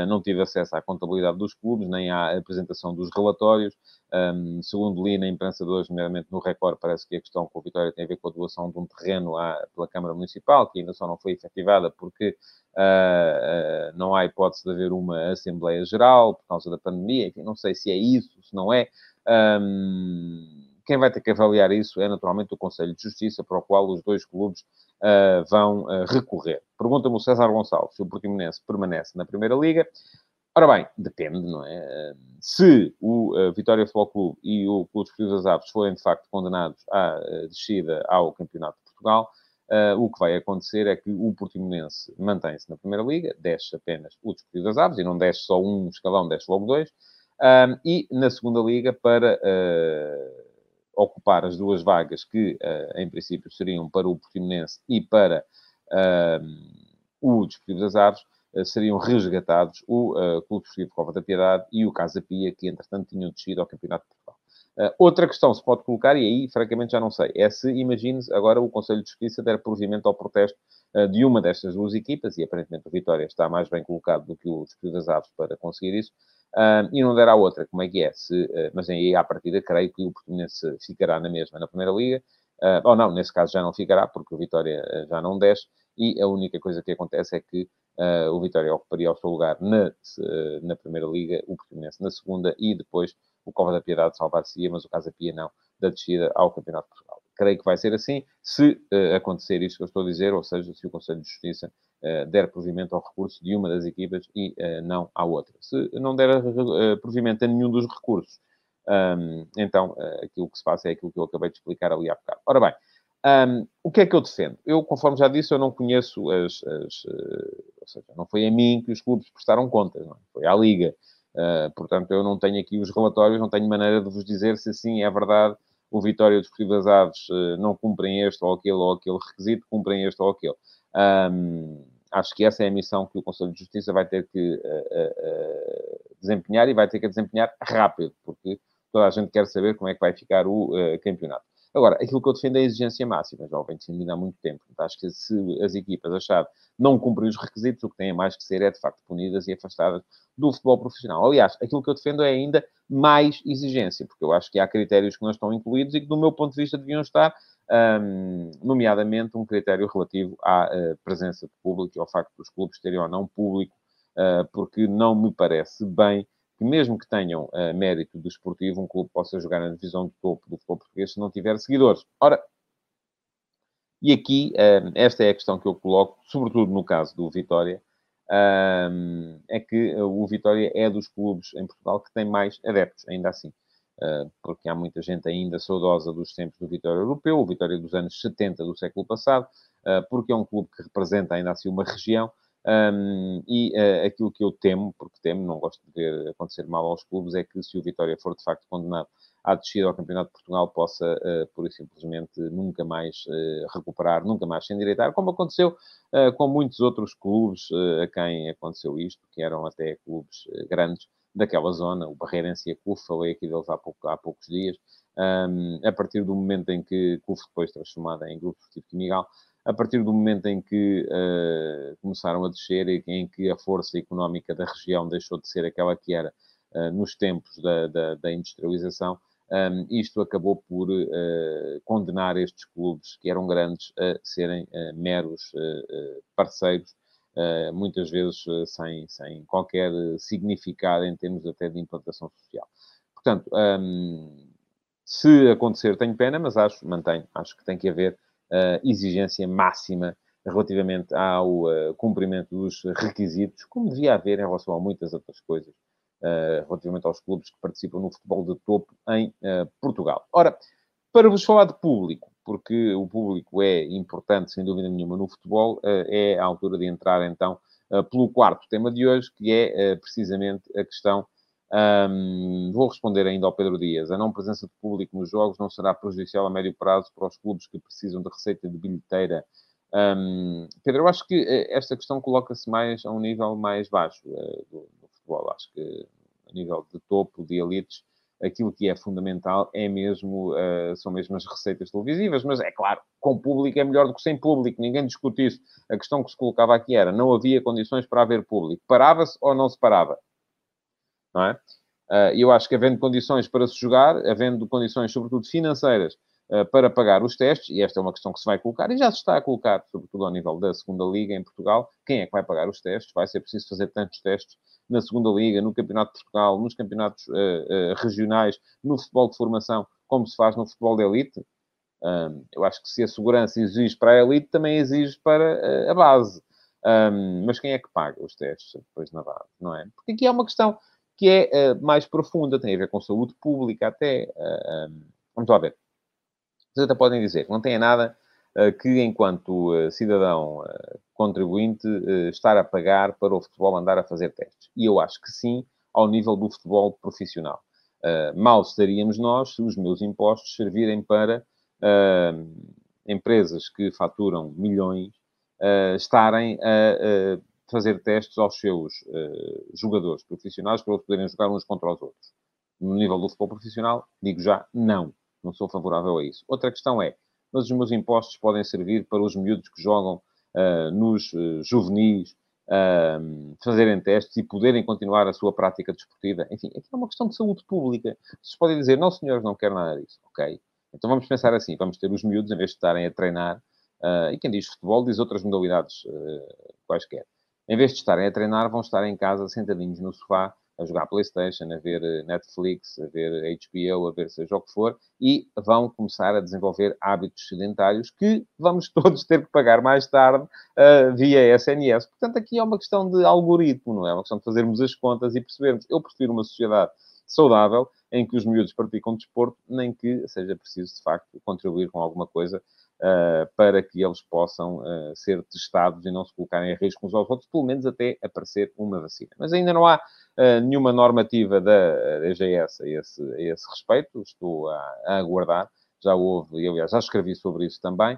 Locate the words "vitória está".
72.91-73.49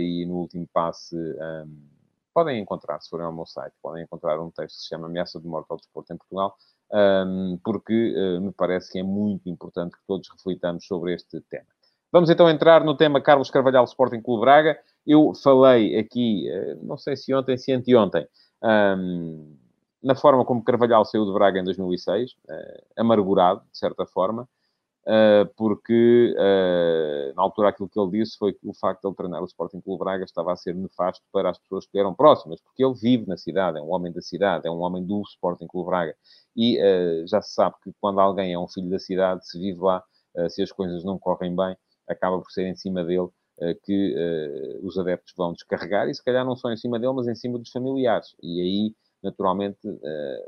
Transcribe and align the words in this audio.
e 0.00 0.26
no 0.26 0.38
último 0.38 0.68
passe. 0.72 1.16
Um, 1.16 1.96
podem 2.34 2.60
encontrar, 2.60 3.00
se 3.00 3.08
forem 3.08 3.24
ao 3.24 3.32
meu 3.32 3.46
site, 3.46 3.72
podem 3.80 4.02
encontrar 4.02 4.38
um 4.40 4.50
texto 4.50 4.76
que 4.76 4.82
se 4.82 4.88
chama 4.88 5.06
Ameaça 5.06 5.40
de 5.40 5.46
Morte 5.46 5.68
ao 5.70 5.78
Desporto 5.78 6.12
em 6.12 6.18
Portugal, 6.18 6.54
um, 6.92 7.58
porque 7.64 8.14
uh, 8.14 8.40
me 8.40 8.52
parece 8.52 8.92
que 8.92 8.98
é 8.98 9.02
muito 9.02 9.48
importante 9.48 9.96
que 9.96 10.06
todos 10.06 10.28
reflitamos 10.28 10.86
sobre 10.86 11.14
este 11.14 11.40
tema. 11.40 11.66
Vamos 12.12 12.30
então 12.30 12.48
entrar 12.48 12.84
no 12.84 12.96
tema 12.96 13.20
Carlos 13.20 13.50
Carvalhal 13.50 13.84
Sporting 13.84 14.22
Clube 14.22 14.42
Braga. 14.42 14.78
Eu 15.06 15.34
falei 15.34 15.98
aqui, 15.98 16.48
eh, 16.48 16.76
não 16.82 16.96
sei 16.96 17.16
se 17.16 17.34
ontem, 17.34 17.56
se 17.58 17.72
anteontem, 17.72 18.26
um, 18.62 19.56
na 20.02 20.14
forma 20.14 20.44
como 20.44 20.62
Carvalhal 20.62 21.04
saiu 21.04 21.24
de 21.26 21.32
Braga 21.32 21.60
em 21.60 21.64
2006, 21.64 22.32
uh, 22.32 22.36
eh, 22.48 22.84
amargurado, 22.96 23.60
de 23.72 23.78
certa 23.78 24.06
forma, 24.06 24.48
uh, 25.04 25.46
porque 25.56 26.34
uh, 26.36 27.34
na 27.34 27.42
altura 27.42 27.70
aquilo 27.70 27.88
que 27.88 27.98
ele 27.98 28.12
disse 28.12 28.38
foi 28.38 28.52
que 28.52 28.68
o 28.68 28.72
facto 28.72 29.02
de 29.02 29.08
ele 29.08 29.16
treinar 29.16 29.42
o 29.42 29.46
Sporting 29.46 29.80
Clube 29.80 30.04
Braga 30.04 30.24
estava 30.24 30.52
a 30.52 30.56
ser 30.56 30.74
nefasto 30.74 31.24
para 31.32 31.50
as 31.50 31.58
pessoas 31.58 31.86
que 31.86 31.98
eram 31.98 32.14
próximas, 32.14 32.60
porque 32.60 32.84
ele 32.84 32.94
vive 32.94 33.26
na 33.26 33.36
cidade, 33.36 33.78
é 33.78 33.82
um 33.82 33.92
homem 33.92 34.12
da 34.12 34.20
cidade, 34.20 34.66
é 34.66 34.70
um 34.70 34.80
homem 34.80 35.04
do 35.04 35.22
Sporting 35.22 35.66
Clube 35.66 35.88
Braga. 35.90 36.14
E 36.56 36.78
já 37.26 37.42
se 37.42 37.52
sabe 37.52 37.74
que 37.82 37.92
quando 38.00 38.20
alguém 38.20 38.52
é 38.52 38.58
um 38.58 38.68
filho 38.68 38.88
da 38.88 38.98
cidade, 38.98 39.46
se 39.46 39.58
vive 39.58 39.80
lá, 39.80 40.02
se 40.48 40.62
as 40.62 40.72
coisas 40.72 41.04
não 41.04 41.18
correm 41.18 41.54
bem, 41.54 41.76
acaba 42.08 42.38
por 42.38 42.50
ser 42.50 42.66
em 42.66 42.76
cima 42.76 43.04
dele 43.04 43.20
uh, 43.20 43.32
que 43.82 44.14
uh, 44.14 44.86
os 44.86 44.98
adeptos 44.98 45.34
vão 45.36 45.52
descarregar, 45.52 46.08
e 46.08 46.14
se 46.14 46.24
calhar 46.24 46.44
não 46.44 46.56
só 46.56 46.70
em 46.70 46.76
cima 46.76 46.98
dele, 46.98 47.12
mas 47.12 47.28
em 47.28 47.34
cima 47.34 47.58
dos 47.58 47.70
familiares. 47.70 48.34
E 48.42 48.60
aí 48.60 48.94
naturalmente, 49.22 49.78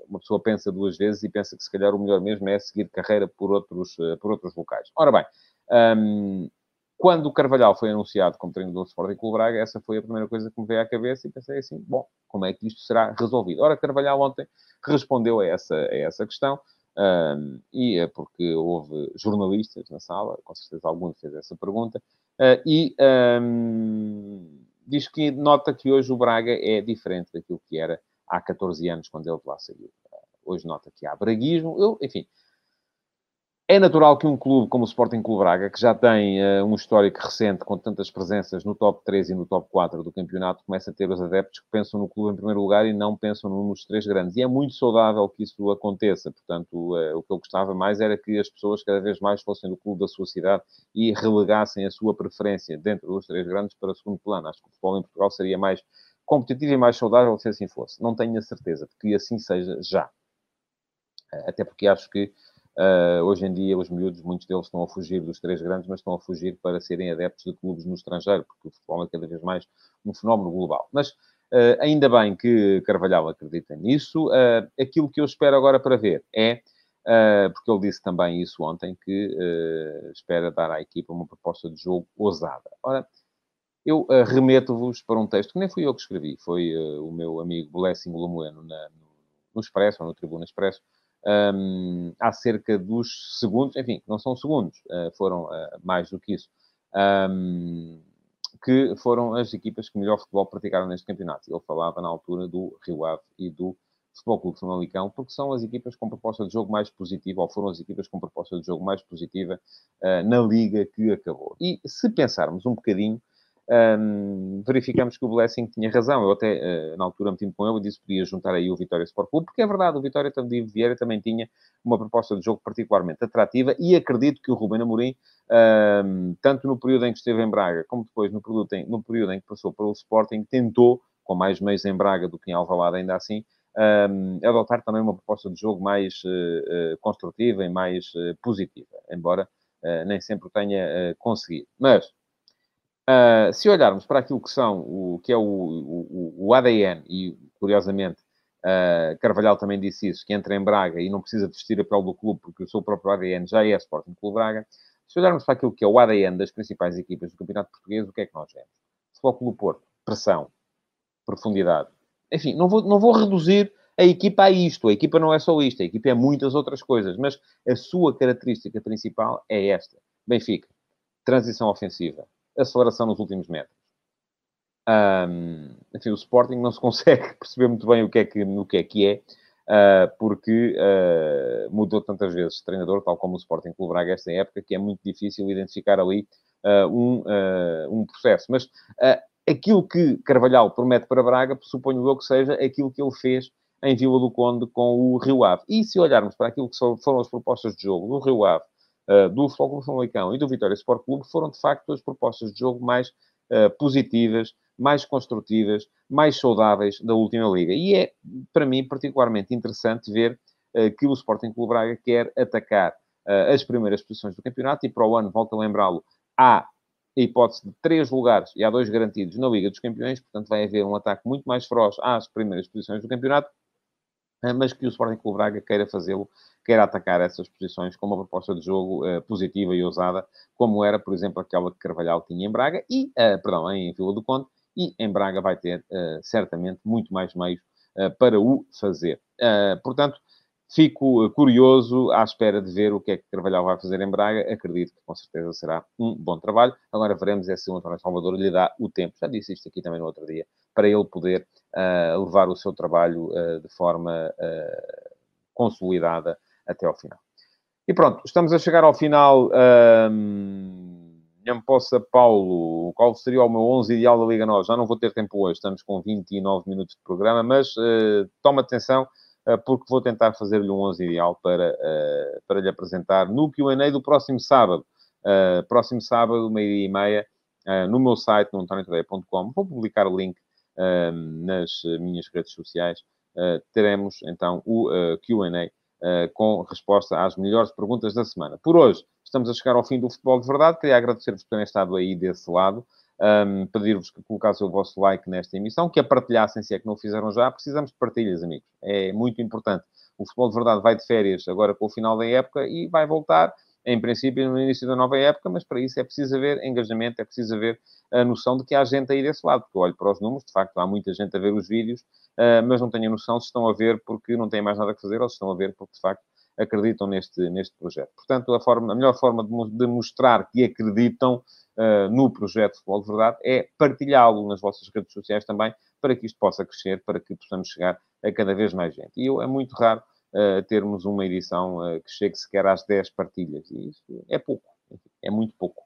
uma 0.09 0.21
pessoa 0.21 0.41
pensa 0.41 0.71
duas 0.71 0.97
vezes 0.97 1.25
e 1.25 1.29
pensa 1.29 1.57
que 1.57 1.65
se 1.65 1.73
calhar 1.73 1.93
o 1.93 1.99
melhor 1.99 2.21
mesmo 2.21 2.49
é 2.49 2.59
seguir 2.61 2.89
carreira 2.91 3.27
por 3.27 3.51
outros, 3.51 3.97
por 4.21 4.31
outros 4.31 4.55
locais. 4.55 4.89
Ora 4.97 5.11
bem, 5.11 5.25
um, 5.97 6.49
quando 6.99 7.27
o 7.27 7.33
Carvalhal 7.33 7.77
foi 7.77 7.91
anunciado 7.91 8.37
como 8.39 8.53
treinador 8.53 8.85
do 8.85 8.89
Sporting 8.89 9.17
Clube 9.17 9.39
Braga, 9.39 9.59
essa 9.59 9.81
foi 9.81 9.99
a 9.99 10.03
primeira 10.03 10.29
coisa 10.29 10.51
que 10.51 10.61
me 10.61 10.67
veio 10.67 10.81
à 10.81 10.87
cabeça 10.87 11.29
e 11.29 11.31
pensei 11.31 11.59
assim, 11.59 11.83
bom, 11.87 12.05
como 12.27 12.45
é 12.45 12.53
que 12.53 12.67
isto 12.67 12.81
será 12.81 13.15
resolvido? 13.19 13.63
Ora, 13.63 13.77
Carvalhal 13.77 14.21
ontem 14.21 14.47
respondeu 14.85 15.39
a 15.39 15.47
essa, 15.47 15.77
a 15.77 15.97
essa 15.97 16.27
questão, 16.27 16.59
um, 16.99 17.61
e 17.73 17.97
é 17.97 18.09
porque 18.09 18.55
houve 18.55 19.13
jornalistas 19.15 19.89
na 19.89 20.01
sala, 20.01 20.37
com 20.43 20.53
certeza 20.53 20.89
algum 20.89 21.13
fez 21.15 21.33
essa 21.35 21.57
pergunta, 21.57 22.03
uh, 22.41 22.61
e 22.67 22.97
um, 23.41 24.65
diz 24.85 25.07
que 25.07 25.31
nota 25.31 25.73
que 25.73 25.93
hoje 25.93 26.13
o 26.13 26.17
Braga 26.17 26.51
é 26.51 26.81
diferente 26.81 27.31
daquilo 27.33 27.63
que 27.69 27.79
era 27.79 28.01
há 28.27 28.41
14 28.41 28.89
anos, 28.89 29.09
quando 29.09 29.29
ele 29.29 29.41
lá 29.47 29.57
saiu. 29.61 29.87
Uh, 29.87 30.53
hoje 30.53 30.67
nota 30.67 30.91
que 30.91 31.07
há 31.07 31.15
braguismo, 31.15 31.77
eu, 31.79 31.97
enfim, 32.03 32.27
é 33.71 33.79
natural 33.79 34.17
que 34.17 34.27
um 34.27 34.35
clube 34.35 34.67
como 34.71 34.85
o 34.85 34.87
Sporting 34.87 35.21
Clube 35.21 35.41
Braga, 35.41 35.69
que 35.69 35.79
já 35.79 35.95
tem 35.95 36.43
uh, 36.43 36.65
um 36.65 36.75
histórico 36.75 37.21
recente 37.21 37.67
com 37.67 37.77
tantas 37.77 38.11
presenças 38.11 38.65
no 38.65 38.75
top 38.75 39.05
3 39.05 39.29
e 39.29 39.35
no 39.35 39.45
top 39.45 39.69
4 39.71 40.03
do 40.03 40.11
campeonato, 40.11 40.65
comece 40.65 40.89
a 40.89 40.93
ter 40.93 41.11
os 41.11 41.21
adeptos 41.21 41.61
que 41.61 41.67
pensam 41.71 42.01
no 42.01 42.09
clube 42.09 42.33
em 42.33 42.37
primeiro 42.37 42.63
lugar 42.63 42.87
e 42.87 42.95
não 42.95 43.15
pensam 43.15 43.51
nos 43.51 43.85
três 43.85 44.07
grandes. 44.07 44.37
E 44.37 44.43
é 44.43 44.47
muito 44.47 44.73
saudável 44.73 45.29
que 45.29 45.43
isso 45.43 45.71
aconteça. 45.71 46.33
Portanto, 46.33 46.97
uh, 46.97 47.19
o 47.19 47.23
que 47.23 47.31
eu 47.31 47.37
gostava 47.37 47.75
mais 47.75 48.01
era 48.01 48.17
que 48.17 48.39
as 48.39 48.49
pessoas 48.49 48.83
cada 48.83 49.01
vez 49.01 49.21
mais 49.21 49.43
fossem 49.43 49.69
do 49.69 49.77
clube 49.77 50.01
da 50.01 50.09
sua 50.09 50.25
cidade 50.25 50.63
e 50.95 51.13
relegassem 51.13 51.85
a 51.85 51.91
sua 51.91 52.17
preferência 52.17 52.79
dentro 52.79 53.07
dos 53.09 53.27
três 53.27 53.47
grandes 53.47 53.77
para 53.79 53.91
o 53.91 53.95
segundo 53.95 54.19
plano. 54.19 54.49
Acho 54.49 54.63
que 54.63 54.69
o 54.71 54.73
futebol 54.73 54.99
em 54.99 55.03
Portugal 55.03 55.31
seria 55.31 55.59
mais 55.59 55.83
competitivo 56.25 56.73
e 56.73 56.77
mais 56.79 56.97
saudável 56.97 57.39
se 57.39 57.51
assim 57.51 57.69
fosse. 57.69 58.03
Não 58.03 58.17
tenho 58.17 58.39
a 58.39 58.43
certeza 58.43 58.87
de 58.87 58.97
que 58.99 59.15
assim 59.15 59.39
seja 59.39 59.79
já. 59.83 60.07
Uh, 61.35 61.51
até 61.51 61.63
porque 61.65 61.87
acho 61.87 62.09
que 62.09 62.33
Uh, 62.79 63.25
hoje 63.25 63.45
em 63.45 63.53
dia, 63.53 63.77
os 63.77 63.91
miúdos, 63.91 64.23
muitos 64.23 64.47
deles 64.47 64.67
estão 64.67 64.81
a 64.85 64.87
fugir 64.87 65.21
dos 65.21 65.41
três 65.41 65.61
grandes, 65.61 65.89
mas 65.89 65.99
estão 65.99 66.15
a 66.15 66.21
fugir 66.21 66.57
para 66.63 66.81
serem 66.81 67.11
adeptos 67.11 67.43
de 67.45 67.53
clubes 67.55 67.85
no 67.85 67.95
estrangeiro, 67.95 68.45
porque 68.45 68.69
o 68.69 68.71
futebol 68.71 69.03
é 69.03 69.09
cada 69.09 69.27
vez 69.27 69.43
mais 69.43 69.67
um 70.07 70.15
fenómeno 70.15 70.49
global. 70.53 70.89
Mas 70.93 71.09
uh, 71.09 71.75
ainda 71.81 72.09
bem 72.09 72.37
que 72.37 72.81
Carvalhal 72.83 73.29
acredita 73.29 73.75
nisso. 73.75 74.29
Uh, 74.29 74.71
aquilo 74.81 75.11
que 75.11 75.21
eu 75.21 75.25
espero 75.25 75.57
agora 75.57 75.81
para 75.81 75.97
ver 75.97 76.25
é, 76.33 76.63
porque 77.53 77.71
ele 77.71 77.81
disse 77.81 78.01
também 78.01 78.43
isso 78.43 78.63
ontem, 78.63 78.97
que 79.03 79.35
espera 80.13 80.51
dar 80.51 80.71
à 80.71 80.81
equipa 80.81 81.11
uma 81.11 81.27
proposta 81.27 81.71
de 81.71 81.83
jogo 81.83 82.07
ousada. 82.15 82.71
Ora, 82.83 83.07
eu 83.87 84.07
remeto-vos 84.27 85.01
para 85.01 85.19
um 85.19 85.27
texto 85.27 85.55
que 85.55 85.59
nem 85.59 85.71
fui 85.71 85.87
eu 85.87 85.95
que 85.95 86.03
escrevi, 86.03 86.37
foi 86.39 86.77
o 86.77 87.11
meu 87.11 87.41
amigo 87.41 87.81
Blessing 87.81 88.13
Lomoeno 88.13 88.63
no, 88.63 88.77
no 89.55 89.61
Expresso, 89.63 90.03
ou 90.03 90.09
no 90.09 90.15
Tribuna 90.15 90.45
Expresso, 90.45 90.83
um, 91.27 92.15
acerca 92.21 92.79
dos 92.79 93.39
segundos, 93.39 93.77
enfim, 93.77 94.03
não 94.07 94.19
são 94.19 94.37
segundos, 94.37 94.79
uh, 94.87 95.11
foram 95.17 95.45
uh, 95.45 95.79
mais 95.83 96.11
do 96.11 96.19
que 96.19 96.35
isso, 96.35 96.49
um, 97.31 98.01
que 98.65 98.95
foram 98.97 99.35
as 99.35 99.53
equipas 99.53 99.89
que 99.89 99.99
melhor 99.99 100.19
futebol 100.19 100.47
praticaram 100.47 100.87
neste 100.87 101.07
campeonato. 101.07 101.51
Ele 101.51 101.61
falava 101.67 102.01
na 102.01 102.09
altura 102.09 102.49
do 102.49 102.77
Rio 102.87 103.05
Ave 103.05 103.23
e 103.39 103.51
do 103.51 103.77
Futebol 104.15 104.41
Clube 104.41 104.59
Famalicão, 104.59 105.11
porque 105.11 105.33
são 105.33 105.53
as 105.53 105.63
equipas 105.63 105.95
com 105.95 106.09
proposta 106.09 106.45
de 106.45 106.53
jogo 106.53 106.73
mais 106.73 106.91
positiva, 106.91 107.43
ou 107.43 107.49
foram 107.49 107.69
as 107.69 107.79
equipas 107.79 108.09
com 108.09 108.19
proposta 108.19 108.59
de 108.59 108.67
jogo 108.67 108.85
mais 108.85 109.03
positiva 109.03 109.61
uh, 110.03 110.29
na 110.29 110.41
liga 110.41 110.85
que 110.87 111.11
acabou. 111.11 111.57
E 111.61 111.81
se 111.87 112.09
pensarmos 112.11 112.67
um 112.67 112.75
bocadinho, 112.75 113.21
um, 113.71 114.63
verificamos 114.67 115.19
que 115.19 115.25
o 115.25 115.29
Blessing 115.29 115.67
tinha 115.67 115.91
razão. 115.91 116.23
Eu 116.23 116.33
até, 116.33 116.95
uh, 116.95 116.97
na 116.97 117.05
altura, 117.05 117.31
meti-me 117.31 117.53
com 117.53 117.69
ele 117.69 117.79
e 117.79 117.83
disse 117.83 117.99
que 117.99 118.07
podia 118.07 118.25
juntar 118.25 118.55
aí 118.55 118.71
o 118.71 118.77
Vitória 118.77 119.05
Sport 119.05 119.29
Clube, 119.31 119.47
porque 119.47 119.61
é 119.61 119.67
verdade, 119.67 119.99
o 119.99 120.01
Vitória 120.01 120.31
de 120.31 120.63
Vieira 120.63 120.97
também 120.97 121.21
tinha 121.21 121.49
uma 121.85 121.99
proposta 121.99 122.35
de 122.35 122.43
jogo 122.43 122.61
particularmente 122.65 123.23
atrativa 123.23 123.77
e 123.79 123.95
acredito 123.95 124.41
que 124.43 124.51
o 124.51 124.55
Ruben 124.55 124.81
Amorim, 124.81 125.15
um, 126.07 126.35
tanto 126.41 126.67
no 126.67 126.79
período 126.79 127.07
em 127.07 127.13
que 127.13 127.19
esteve 127.19 127.43
em 127.43 127.51
Braga, 127.51 127.85
como 127.89 128.05
depois 128.05 128.33
no 128.33 128.41
período 128.41 128.73
em, 128.73 128.87
no 128.87 129.03
período 129.03 129.33
em 129.33 129.41
que 129.41 129.47
passou 129.47 129.73
pelo 129.73 129.93
Sporting, 129.93 130.45
tentou, 130.45 131.03
com 131.23 131.35
mais 131.35 131.61
meios 131.61 131.85
em 131.85 131.95
Braga 131.95 132.27
do 132.27 132.39
que 132.39 132.51
em 132.51 132.55
Alvalade 132.55 132.97
ainda 132.97 133.17
assim, 133.17 133.45
um, 134.11 134.41
adotar 134.43 134.83
também 134.83 135.03
uma 135.03 135.15
proposta 135.15 135.51
de 135.51 135.61
jogo 135.61 135.83
mais 135.83 136.23
uh, 136.25 136.97
construtiva 137.03 137.65
e 137.65 137.69
mais 137.69 138.07
positiva, 138.43 138.87
embora 139.11 139.47
nem 140.07 140.21
sempre 140.21 140.51
tenha 140.51 141.15
conseguido. 141.21 141.69
Mas, 141.79 142.13
Uh, 143.09 143.51
se 143.55 143.71
olharmos 143.71 144.05
para 144.05 144.19
aquilo 144.19 144.39
que 144.39 144.51
são, 144.51 144.81
o 144.81 145.19
que 145.25 145.33
é 145.33 145.37
o, 145.37 145.41
o, 145.41 146.35
o 146.37 146.55
ADN, 146.55 147.03
e 147.09 147.35
curiosamente 147.59 148.21
uh, 148.67 149.19
Carvalhal 149.19 149.57
também 149.57 149.81
disse 149.81 150.09
isso, 150.09 150.27
que 150.27 150.35
entra 150.35 150.55
em 150.55 150.63
Braga 150.63 151.01
e 151.01 151.09
não 151.09 151.23
precisa 151.23 151.49
vestir 151.49 151.81
a 151.81 151.85
pele 151.85 152.05
do 152.05 152.15
clube, 152.15 152.41
porque 152.43 152.65
o 152.65 152.69
seu 152.69 152.83
próprio 152.83 153.13
ADN 153.13 153.47
já 153.47 153.65
é 153.65 153.75
Sporting 153.77 154.15
Clube 154.15 154.35
Braga. 154.35 154.67
Se 155.07 155.19
olharmos 155.19 155.43
para 155.45 155.55
aquilo 155.55 155.73
que 155.73 155.83
é 155.83 155.89
o 155.89 155.99
ADN 155.99 156.37
das 156.37 156.51
principais 156.51 156.99
equipas 156.99 157.31
do 157.31 157.39
Campeonato 157.39 157.71
Português, 157.71 158.07
o 158.07 158.13
que 158.13 158.21
é 158.21 158.27
que 158.27 158.35
nós 158.35 158.53
vemos? 158.53 158.69
Futebol 159.15 159.35
Clube 159.35 159.57
Porto, 159.57 159.83
pressão, 160.05 160.51
profundidade. 161.25 161.89
Enfim, 162.31 162.55
não 162.55 162.69
vou, 162.69 162.83
não 162.83 163.01
vou 163.01 163.13
reduzir 163.13 163.73
a 163.99 164.05
equipa 164.05 164.45
a 164.45 164.51
isto. 164.51 164.89
A 164.89 164.93
equipa 164.93 165.19
não 165.19 165.33
é 165.33 165.39
só 165.39 165.61
isto, 165.63 165.83
a 165.83 165.87
equipa 165.87 166.11
é 166.11 166.15
muitas 166.15 166.55
outras 166.55 166.83
coisas, 166.83 167.17
mas 167.17 167.41
a 167.67 167.75
sua 167.75 168.17
característica 168.17 168.81
principal 168.83 169.43
é 169.49 169.69
esta. 169.69 169.97
Benfica, 170.27 170.69
transição 171.25 171.69
ofensiva, 171.69 172.27
aceleração 172.59 173.07
nos 173.07 173.19
últimos 173.19 173.49
metros. 173.49 173.77
Um, 174.89 175.75
enfim, 175.95 176.11
o 176.11 176.15
Sporting 176.15 176.57
não 176.57 176.73
se 176.73 176.81
consegue 176.81 177.35
perceber 177.35 177.69
muito 177.69 177.87
bem 177.87 178.03
o 178.03 178.09
que 178.09 178.19
é 178.19 178.25
que, 178.25 178.43
o 178.43 178.65
que 178.65 178.77
é, 178.79 178.83
que 178.83 179.07
é 179.07 179.23
uh, 179.69 180.11
porque 180.19 180.75
uh, 180.77 181.71
mudou 181.71 182.01
tantas 182.01 182.35
vezes 182.35 182.59
de 182.59 182.65
treinador, 182.65 183.03
tal 183.03 183.17
como 183.17 183.35
o 183.35 183.39
Sporting 183.39 183.73
Clube 183.73 183.93
Braga 183.93 184.15
esta 184.15 184.33
época, 184.33 184.63
que 184.63 184.75
é 184.75 184.79
muito 184.79 185.01
difícil 185.05 185.49
identificar 185.51 186.01
ali 186.01 186.27
uh, 186.65 186.87
um, 186.87 187.23
um 187.91 188.07
processo. 188.07 188.47
Mas 188.49 188.69
aquilo 189.49 189.87
que 189.87 190.17
Carvalhal 190.19 190.71
promete 190.71 191.07
para 191.07 191.23
Braga, 191.23 191.59
suponho 191.63 192.07
eu 192.09 192.17
que 192.17 192.25
seja 192.25 192.55
aquilo 192.55 192.91
que 192.91 193.03
ele 193.03 193.13
fez 193.13 193.51
em 193.85 193.95
Vila 193.95 194.19
do 194.19 194.31
Conde 194.31 194.67
com 194.67 194.97
o 194.99 195.19
Rio 195.19 195.45
Ave. 195.45 195.63
E 195.69 195.85
se 195.85 196.01
olharmos 196.01 196.35
para 196.35 196.49
aquilo 196.49 196.69
que 196.69 196.77
foram 196.77 197.21
as 197.21 197.31
propostas 197.31 197.77
de 197.77 197.83
jogo 197.83 198.09
do 198.09 198.25
Rio 198.25 198.45
Ave 198.45 198.65
uh, 199.09 199.29
do 199.29 199.49
Futebol 199.49 199.83
Famalicão 199.83 200.35
e 200.35 200.39
do 200.39 200.49
Vitória 200.49 200.75
Sport 200.75 201.05
Clube 201.05 201.27
foram, 201.31 201.51
de 201.51 201.61
facto, 201.61 201.93
as 201.93 202.01
propostas 202.01 202.53
de 202.53 202.59
jogo 202.59 202.85
mais 202.85 203.09
uh, 203.51 203.71
positivas, 203.79 204.55
mais 204.79 205.05
construtivas, 205.05 205.87
mais 206.09 206.39
saudáveis 206.39 207.01
da 207.01 207.15
última 207.15 207.49
liga. 207.49 207.73
E 207.73 207.95
é, 207.95 208.13
para 208.53 208.67
mim, 208.67 208.87
particularmente 208.87 209.55
interessante 209.55 210.13
ver 210.13 210.39
uh, 210.77 210.95
que 210.97 211.07
o 211.07 211.13
Sporting 211.13 211.53
Clube 211.53 211.71
Braga 211.71 211.97
quer 211.97 212.33
atacar 212.37 212.95
as 213.53 213.63
primeiras 213.63 214.01
posições 214.01 214.35
do 214.35 214.43
campeonato 214.43 214.87
e 214.87 214.89
para 214.89 215.07
o 215.07 215.15
ano, 215.15 215.31
volto 215.31 215.55
a 215.55 215.59
lembrá-lo, 215.61 216.03
há 216.35 216.61
a 216.61 216.67
hipótese 217.15 217.69
de 217.69 217.75
três 217.83 218.11
lugares 218.11 218.51
e 218.57 218.65
há 218.65 218.71
dois 218.71 218.89
garantidos 218.89 219.37
na 219.37 219.49
Liga 219.49 219.69
dos 219.69 219.81
Campeões, 219.81 220.19
portanto 220.19 220.49
vai 220.49 220.65
haver 220.65 220.83
um 220.83 220.97
ataque 220.97 221.29
muito 221.29 221.45
mais 221.45 221.67
feroz 221.67 221.97
às 222.01 222.27
primeiras 222.27 222.67
posições 222.69 223.03
do 223.03 223.09
campeonato, 223.09 223.51
mas 224.57 224.73
que 224.73 224.87
o 224.87 224.89
Sporting 224.89 225.21
Clube 225.21 225.37
Braga 225.37 225.61
queira 225.61 225.87
fazê-lo 225.87 226.29
quer 226.69 226.79
atacar 226.79 227.23
essas 227.23 227.49
posições 227.49 227.97
com 227.97 228.07
uma 228.07 228.17
proposta 228.19 228.55
de 228.55 228.61
jogo 228.61 229.03
uh, 229.03 229.23
positiva 229.23 229.75
e 229.75 229.83
ousada, 229.83 230.27
como 230.55 230.85
era, 230.85 230.99
por 230.99 231.15
exemplo, 231.15 231.41
aquela 231.41 231.73
que 231.73 231.79
Carvalhal 231.79 232.21
tinha 232.21 232.47
em 232.47 232.53
Braga, 232.53 232.85
e, 232.91 233.07
uh, 233.07 233.43
perdão, 233.43 233.73
em 233.73 233.91
Vila 233.95 234.13
do 234.13 234.23
Conde, 234.23 234.47
e 234.77 234.95
em 234.99 235.11
Braga 235.11 235.41
vai 235.41 235.57
ter, 235.57 235.83
uh, 235.91 236.21
certamente, 236.23 236.79
muito 236.85 237.11
mais 237.13 237.35
meios 237.35 237.61
para 238.17 238.39
o 238.39 238.65
fazer. 238.79 239.21
portanto, 239.83 240.21
fico 240.69 241.31
curioso 241.31 242.11
à 242.13 242.23
espera 242.23 242.61
de 242.61 242.73
ver 242.73 242.93
o 242.93 243.01
que 243.01 243.13
é 243.13 243.17
que 243.17 243.25
Carvalhal 243.31 243.65
vai 243.65 243.81
fazer 243.81 244.01
em 244.01 244.11
Braga. 244.11 244.53
Acredito 244.53 244.93
que, 244.93 245.01
com 245.05 245.15
certeza, 245.15 245.53
será 245.53 245.85
um 245.99 246.15
bom 246.15 246.39
trabalho. 246.39 246.75
Agora 246.93 247.15
veremos 247.15 247.49
é 247.49 247.57
se 247.57 247.71
o 247.71 247.77
António 247.77 247.99
Salvador 247.99 248.35
lhe 248.35 248.51
dá 248.51 248.75
o 248.79 248.89
tempo. 248.91 249.15
Já 249.21 249.27
disse 249.27 249.53
isto 249.53 249.69
aqui 249.69 249.81
também 249.81 250.01
no 250.01 250.07
outro 250.07 250.27
dia, 250.27 250.47
para 250.75 250.89
ele 250.89 251.05
poder 251.05 251.47
levar 252.19 252.49
o 252.49 252.57
seu 252.57 252.73
trabalho 252.73 253.31
de 253.63 253.69
forma 253.75 254.33
consolidada 255.55 256.39
até 256.67 256.87
ao 256.87 256.97
final. 256.97 257.19
E 257.89 257.95
pronto, 257.95 258.21
estamos 258.27 258.53
a 258.53 258.59
chegar 258.59 258.85
ao 258.85 258.93
final. 258.93 259.51
Um, 260.11 261.09
Poça 261.67 261.99
Paulo, 261.99 262.93
qual 262.95 263.15
seria 263.15 263.43
o 263.43 263.49
meu 263.49 263.63
11 263.63 263.95
ideal 263.95 264.21
da 264.21 264.27
Liga 264.27 264.45
Nós? 264.45 264.67
Já 264.67 264.77
não 264.77 264.87
vou 264.87 264.99
ter 264.99 265.15
tempo 265.15 265.47
hoje, 265.47 265.55
estamos 265.55 265.83
com 265.83 266.03
29 266.03 266.69
minutos 266.69 266.95
de 266.95 267.03
programa, 267.03 267.43
mas 267.43 267.69
uh, 267.79 268.29
toma 268.43 268.61
atenção, 268.61 269.05
uh, 269.05 269.09
porque 269.65 269.85
vou 269.89 270.01
tentar 270.01 270.35
fazer-lhe 270.35 270.71
um 270.71 270.81
11 270.81 271.05
ideal 271.05 271.39
para, 271.43 271.71
uh, 271.73 272.43
para 272.47 272.61
lhe 272.61 272.69
apresentar 272.69 273.29
no 273.29 273.51
QA 273.51 273.91
do 273.91 274.03
próximo 274.03 274.39
sábado. 274.39 274.85
Uh, 275.21 275.67
próximo 275.69 276.01
sábado, 276.01 276.51
meia-dia 276.51 276.87
e 276.87 276.89
meia, 276.89 277.27
no 277.91 277.99
meu 277.99 278.17
site, 278.17 278.51
no 278.53 278.61
antoniotadeia.com. 278.61 279.53
Vou 279.55 279.67
publicar 279.67 280.07
o 280.07 280.17
link 280.17 280.39
nas 281.45 281.83
minhas 282.01 282.27
redes 282.33 282.53
sociais. 282.53 283.01
teremos 283.75 284.21
então 284.23 284.63
o 284.65 284.89
QA 285.19 285.51
uh, 286.03 286.33
com 286.33 286.63
resposta 286.63 287.25
às 287.25 287.37
melhores 287.37 287.71
perguntas 287.73 288.15
da 288.15 288.25
semana. 288.25 288.59
Por 288.63 288.77
hoje, 288.77 289.05
estamos 289.25 289.49
a 289.49 289.55
chegar 289.55 289.77
ao 289.77 289.85
fim 289.85 290.01
do 290.01 290.11
Futebol 290.11 290.41
de 290.41 290.47
Verdade. 290.47 290.79
Queria 290.79 290.97
agradecer-vos 290.97 291.43
por 291.43 291.51
terem 291.51 291.65
estado 291.65 291.97
aí 291.97 292.15
desse 292.15 292.51
lado. 292.51 292.87
Um, 293.21 293.67
pedir-vos 293.67 294.11
que 294.11 294.23
colocassem 294.23 294.67
o 294.67 294.71
vosso 294.71 295.01
like 295.01 295.29
nesta 295.29 295.57
emissão, 295.57 295.89
que 295.89 296.01
a 296.01 296.05
partilhassem 296.05 296.63
se 296.63 296.75
é 296.75 296.79
que 296.79 296.87
não 296.87 296.97
fizeram 296.97 297.31
já. 297.33 297.51
Precisamos 297.51 297.91
de 297.91 297.97
partilhas, 297.99 298.43
amigos. 298.43 298.67
É 298.83 299.13
muito 299.13 299.43
importante. 299.43 299.85
O 300.17 300.25
futebol 300.25 300.49
de 300.49 300.55
verdade 300.55 300.83
vai 300.83 300.97
de 300.97 301.05
férias 301.05 301.47
agora 301.49 301.75
com 301.75 301.87
o 301.87 301.91
final 301.91 302.17
da 302.17 302.27
época 302.27 302.67
e 302.67 302.89
vai 302.89 303.07
voltar, 303.07 303.55
em 303.85 304.01
princípio, 304.01 304.51
no 304.51 304.59
início 304.59 304.87
da 304.87 304.97
nova 304.97 305.17
época, 305.17 305.49
mas 305.49 305.65
para 305.65 305.81
isso 305.81 305.99
é 305.99 306.05
preciso 306.05 306.37
haver 306.37 306.63
engajamento, 306.65 307.23
é 307.23 307.25
preciso 307.25 307.55
haver 307.55 307.81
a 308.13 308.25
noção 308.25 308.57
de 308.57 308.65
que 308.65 308.75
há 308.75 308.85
gente 308.85 309.13
aí 309.13 309.23
desse 309.23 309.47
lado. 309.47 309.63
Porque 309.63 309.79
eu 309.79 309.83
olho 309.83 309.97
para 309.97 310.11
os 310.11 310.21
números, 310.21 310.45
de 310.45 310.53
facto, 310.53 310.77
há 310.79 310.87
muita 310.87 311.13
gente 311.15 311.37
a 311.37 311.41
ver 311.41 311.53
os 311.53 311.69
vídeos, 311.69 312.01
uh, 312.39 312.67
mas 312.67 312.81
não 312.81 312.91
tenho 312.91 313.11
noção 313.11 313.39
se 313.41 313.47
estão 313.47 313.69
a 313.69 313.75
ver 313.75 314.03
porque 314.05 314.37
não 314.37 314.49
têm 314.49 314.63
mais 314.63 314.79
nada 314.79 314.93
a 314.93 314.97
fazer 314.97 315.21
ou 315.23 315.29
se 315.29 315.35
estão 315.35 315.51
a 315.51 315.57
ver 315.57 315.75
porque, 315.77 315.93
de 315.95 316.01
facto, 316.01 316.23
acreditam 316.59 317.07
neste, 317.07 317.49
neste 317.51 317.75
projeto. 317.79 318.11
Portanto, 318.17 318.53
a, 318.53 318.61
forma, 318.61 318.93
a 318.93 318.97
melhor 318.97 319.15
forma 319.15 319.45
de, 319.45 319.77
de 319.77 319.87
mostrar 319.87 320.49
que 320.51 320.65
acreditam 320.65 321.43
uh, 321.79 322.11
no 322.11 322.31
projeto 322.31 322.73
de 322.73 322.79
Futebol 322.79 323.01
de 323.03 323.07
Verdade 323.07 323.37
é 323.45 323.69
partilhá-lo 323.79 324.49
nas 324.49 324.61
vossas 324.61 324.91
redes 324.95 325.13
sociais 325.13 325.45
também, 325.45 325.73
para 326.01 326.17
que 326.17 326.27
isto 326.27 326.39
possa 326.39 326.65
crescer, 326.65 327.03
para 327.05 327.21
que 327.21 327.37
possamos 327.37 327.69
chegar 327.69 327.99
a 328.25 328.33
cada 328.33 328.55
vez 328.55 328.75
mais 328.75 328.95
gente. 328.95 329.13
E 329.17 329.29
é 329.29 329.47
muito 329.47 329.73
raro 329.73 330.03
uh, 330.35 330.63
termos 330.65 331.05
uma 331.05 331.25
edição 331.25 331.79
uh, 331.79 332.03
que 332.03 332.11
chegue 332.11 332.37
sequer 332.37 332.67
às 332.67 332.85
10 332.85 333.11
partilhas. 333.11 333.71
E 333.71 333.91
isso 333.91 334.03
é 334.29 334.39
pouco, 334.39 334.69
é 335.23 335.31
muito 335.31 335.55
pouco. 335.57 335.83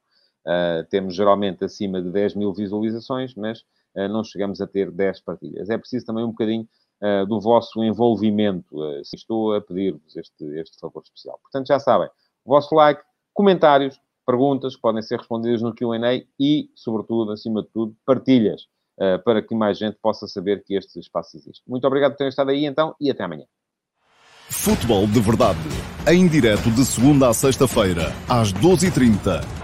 temos 0.91 1.15
geralmente 1.15 1.65
acima 1.65 2.03
de 2.03 2.11
10 2.11 2.35
mil 2.35 2.53
visualizações, 2.53 3.35
mas 3.35 3.63
não 3.95 4.25
chegamos 4.25 4.61
a 4.61 4.67
ter 4.67 4.91
10 4.91 5.21
partilhas. 5.21 5.71
É 5.71 5.79
preciso 5.79 6.07
também 6.07 6.25
um 6.25 6.31
bocadinho 6.31 6.67
uh, 7.03 7.27
do 7.27 7.41
vosso 7.41 7.83
envolvimento. 7.83 8.77
Uh, 8.77 9.01
estou 9.15 9.55
a 9.55 9.61
pedir-vos 9.61 10.17
este, 10.17 10.45
este 10.61 10.79
favor 10.79 11.03
especial. 11.03 11.39
Portanto, 11.43 11.67
já 11.67 11.79
sabem, 11.79 12.09
vosso 12.45 12.75
like, 12.75 13.03
comentários, 13.35 13.99
perguntas 14.27 14.77
que 14.77 14.81
podem 14.81 15.03
ser 15.03 15.19
respondidas 15.19 15.61
no 15.63 15.75
QA 15.75 16.25
e, 16.39 16.69
sobretudo, 16.75 17.33
acima 17.33 17.63
de 17.63 17.69
tudo, 17.69 17.95
partilhas 18.07 18.63
uh, 18.99 19.23
para 19.25 19.43
que 19.43 19.55
mais 19.55 19.79
gente 19.79 19.99
possa 20.01 20.27
saber 20.27 20.63
que 20.65 20.75
este 20.75 21.01
espaço 21.01 21.37
existe. 21.37 21.63
Muito 21.67 21.87
obrigado 21.87 22.13
por 22.13 22.19
terem 22.19 22.31
estado 22.31 22.51
aí 22.51 22.65
então 22.65 22.95
e 23.01 23.11
até 23.11 23.25
amanhã. 23.25 23.45
Futebol 24.49 25.07
de 25.07 25.19
Verdade, 25.19 25.59
em 26.07 26.29
direto 26.29 26.71
de 26.71 26.85
segunda 26.85 27.29
a 27.29 27.35
sexta-feira, 27.35 28.13
às 28.29 28.53
12h30 28.53 29.62